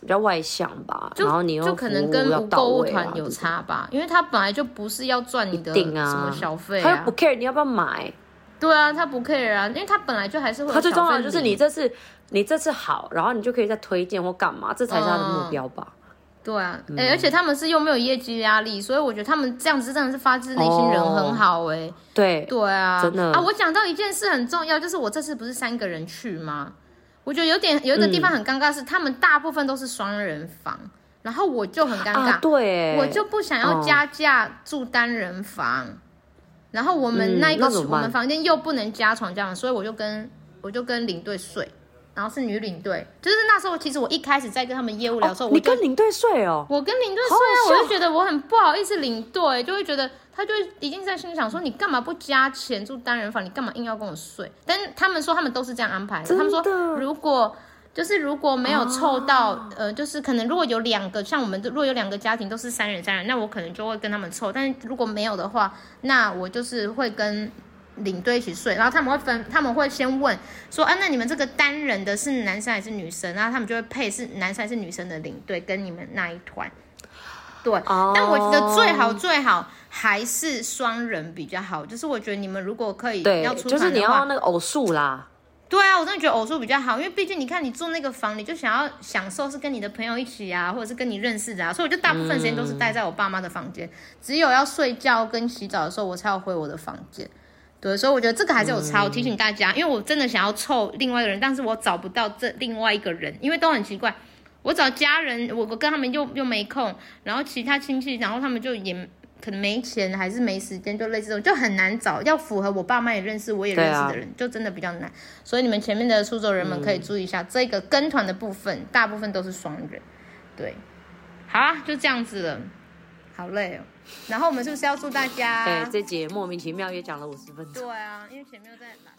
[0.00, 8.10] 比较外向吧，然后你又、啊、就可能跟购物团有差吧，因为他本来就不是要赚你的什么小费、啊，他又不 care 你要不要买。
[8.58, 10.72] 对啊，他不 care 啊，因为他本来就还是会。
[10.72, 11.90] 他最重要的就是你这次
[12.30, 15.86] 你这次好，然后你就可以再推荐或干嘛，这才是他的目标吧。
[15.86, 15.99] 嗯
[16.42, 21.94] 对啊，哎、而且他们是又没有业绩压力，所以我觉得他们这样子真的是发自内心人很好哎、欸哦。
[22.14, 23.40] 对，对啊，真的啊！
[23.40, 26.72] 我讲到一件事很重要，就是我这次不是三个人去吗？
[27.24, 30.80] 我觉得有点有一个地方很尴尬是，是、嗯、他们大部分都是双人房，
[31.20, 35.88] 然后我就很尴尬，啊、对，我就不想要加价住单人房，哦、
[36.70, 40.30] 然后我们那一个、我们房间又不能加床这样，所以我就跟
[40.62, 41.70] 我就跟领队睡。
[42.14, 54.50] 然后是女领队，就是那时候，其实我一开始在跟他们业务聊的时候，哦、你跟领队睡哦，我跟领队睡啊，我就觉得我很不好意思，领队就会觉得他就已经在心里想说，你干嘛不加钱住单人房，你干嘛硬要跟我睡？
[54.66, 56.62] 但他们说他们都是这样安排的，的他们说
[56.96, 57.56] 如果
[57.94, 67.50] 就是如果没有凑到、啊，呃，就是可能如果有两个，像我们如果有两个家庭都是三人三人，那我可能就会跟他们凑，但是如果没有的话，那我就是会跟。
[68.00, 70.38] 领队一起睡，然后他们会分，他们会先问
[70.70, 73.34] 说，啊，那你们这个单人的是男生还是女生？
[73.34, 76.70] 然后他们就会配是男生还是女生的领队跟你们那一团。
[77.62, 78.14] 对，oh.
[78.14, 85.26] 但我觉得最好最好还是双人比较好，就是我觉得你们如果可以要出团的话，就是你要那个偶数啦。
[85.68, 93.90] 对啊，我真的觉得偶数比较好，因为毕竟你看你住那个房，你就想要享受是跟你的朋友一起啊，或者是跟你认识的啊，所以我就大部分时间都是待在我爸妈的房间，嗯，
[94.20, 97.28] 只有要睡觉跟洗澡的时候，我才要回我的房间。
[97.80, 99.02] 对，所以我觉得这个还是有差。
[99.02, 104.14] 我提醒大家，因为我真的想要凑另外一个人，但是我找不到这另外一个人，因为都很奇怪。
[104.62, 109.08] 我找家人，我我跟他们又又没空，然后其他亲戚，然后他们就也
[109.42, 112.20] 可能没钱，还是没时间，就类似这种，就很难找。
[112.20, 115.10] 要符合我爸妈也认识，我也认识的人，啊、就真的比较难。
[115.42, 120.02] 所以你们前面的出走人们可以注意一下，嗯、这个跟团的部分，大部分都是双人。
[120.54, 120.74] 对，
[121.48, 122.60] 好啊，就这样子了。
[123.34, 123.80] 好累哦，
[124.28, 125.64] 然后我们是不是要祝大家？
[125.64, 127.82] 对，这节莫名其妙也讲了五十分钟。
[127.82, 129.12] 对啊，因为前面又在拉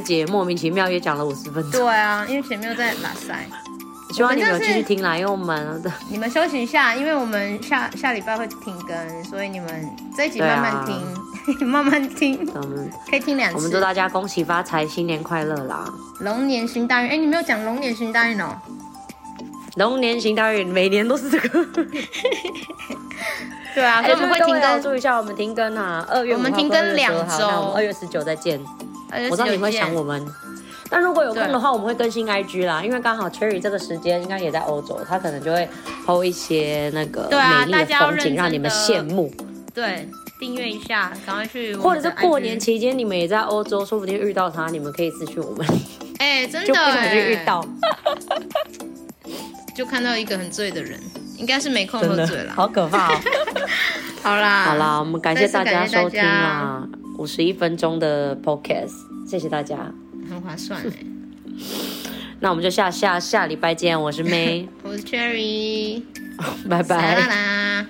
[0.00, 1.72] 姐莫名其妙也讲了五十分钟。
[1.72, 3.46] 对啊，因为前面又在拉塞。
[4.10, 9.68] 希望你们有继续听啦，因为我们的 你们休息一下，因为我们下下礼拜会停更，所以你们
[10.16, 12.50] 这一集慢慢听，啊、 慢慢听。
[12.54, 13.56] 我们可以听两次。
[13.56, 15.84] 我们祝大家恭喜发财，新年快乐啦！
[16.20, 18.56] 龙年行大运，哎，你没有讲龙年行大运哦。
[19.76, 21.66] 龙年行大运，每年都是这个。
[23.74, 24.82] 对啊，所以我们会停更。
[24.82, 27.46] 注意一下，我们停更啊，二月我们停更两周，
[27.76, 28.58] 二月十九再见。
[29.30, 30.26] 我知道你会想我们，
[30.90, 35.68] 但如果有空的话，我们会更新 IG 啦，因为刚好 Cherry 这个时间应该也在欧洲，他可能就会
[36.06, 39.32] PO 一些那个美丽的风景，让你们羡慕。
[39.74, 40.08] 对，
[40.40, 41.74] 订阅一下，赶快去。
[41.76, 45.66] 或者是过年期间你们也在欧洲，说不定遇到他，你们可以私讯我们。
[46.18, 47.64] 哎、欸，真的， 就不小心遇到，
[49.76, 50.98] 就看到一个很醉的人，
[51.36, 53.20] 应该是没空喝醉了，好可怕哦。
[54.22, 56.82] 好啦，好啦，我们感谢大家收听啦。
[57.18, 58.94] 五十一分钟的 podcast，
[59.28, 59.92] 谢谢大家，
[60.30, 60.92] 很划算哎。
[62.40, 66.02] 那我们就下下下礼拜见，我是 May， 我是 Cherry，
[66.70, 67.86] 拜拜。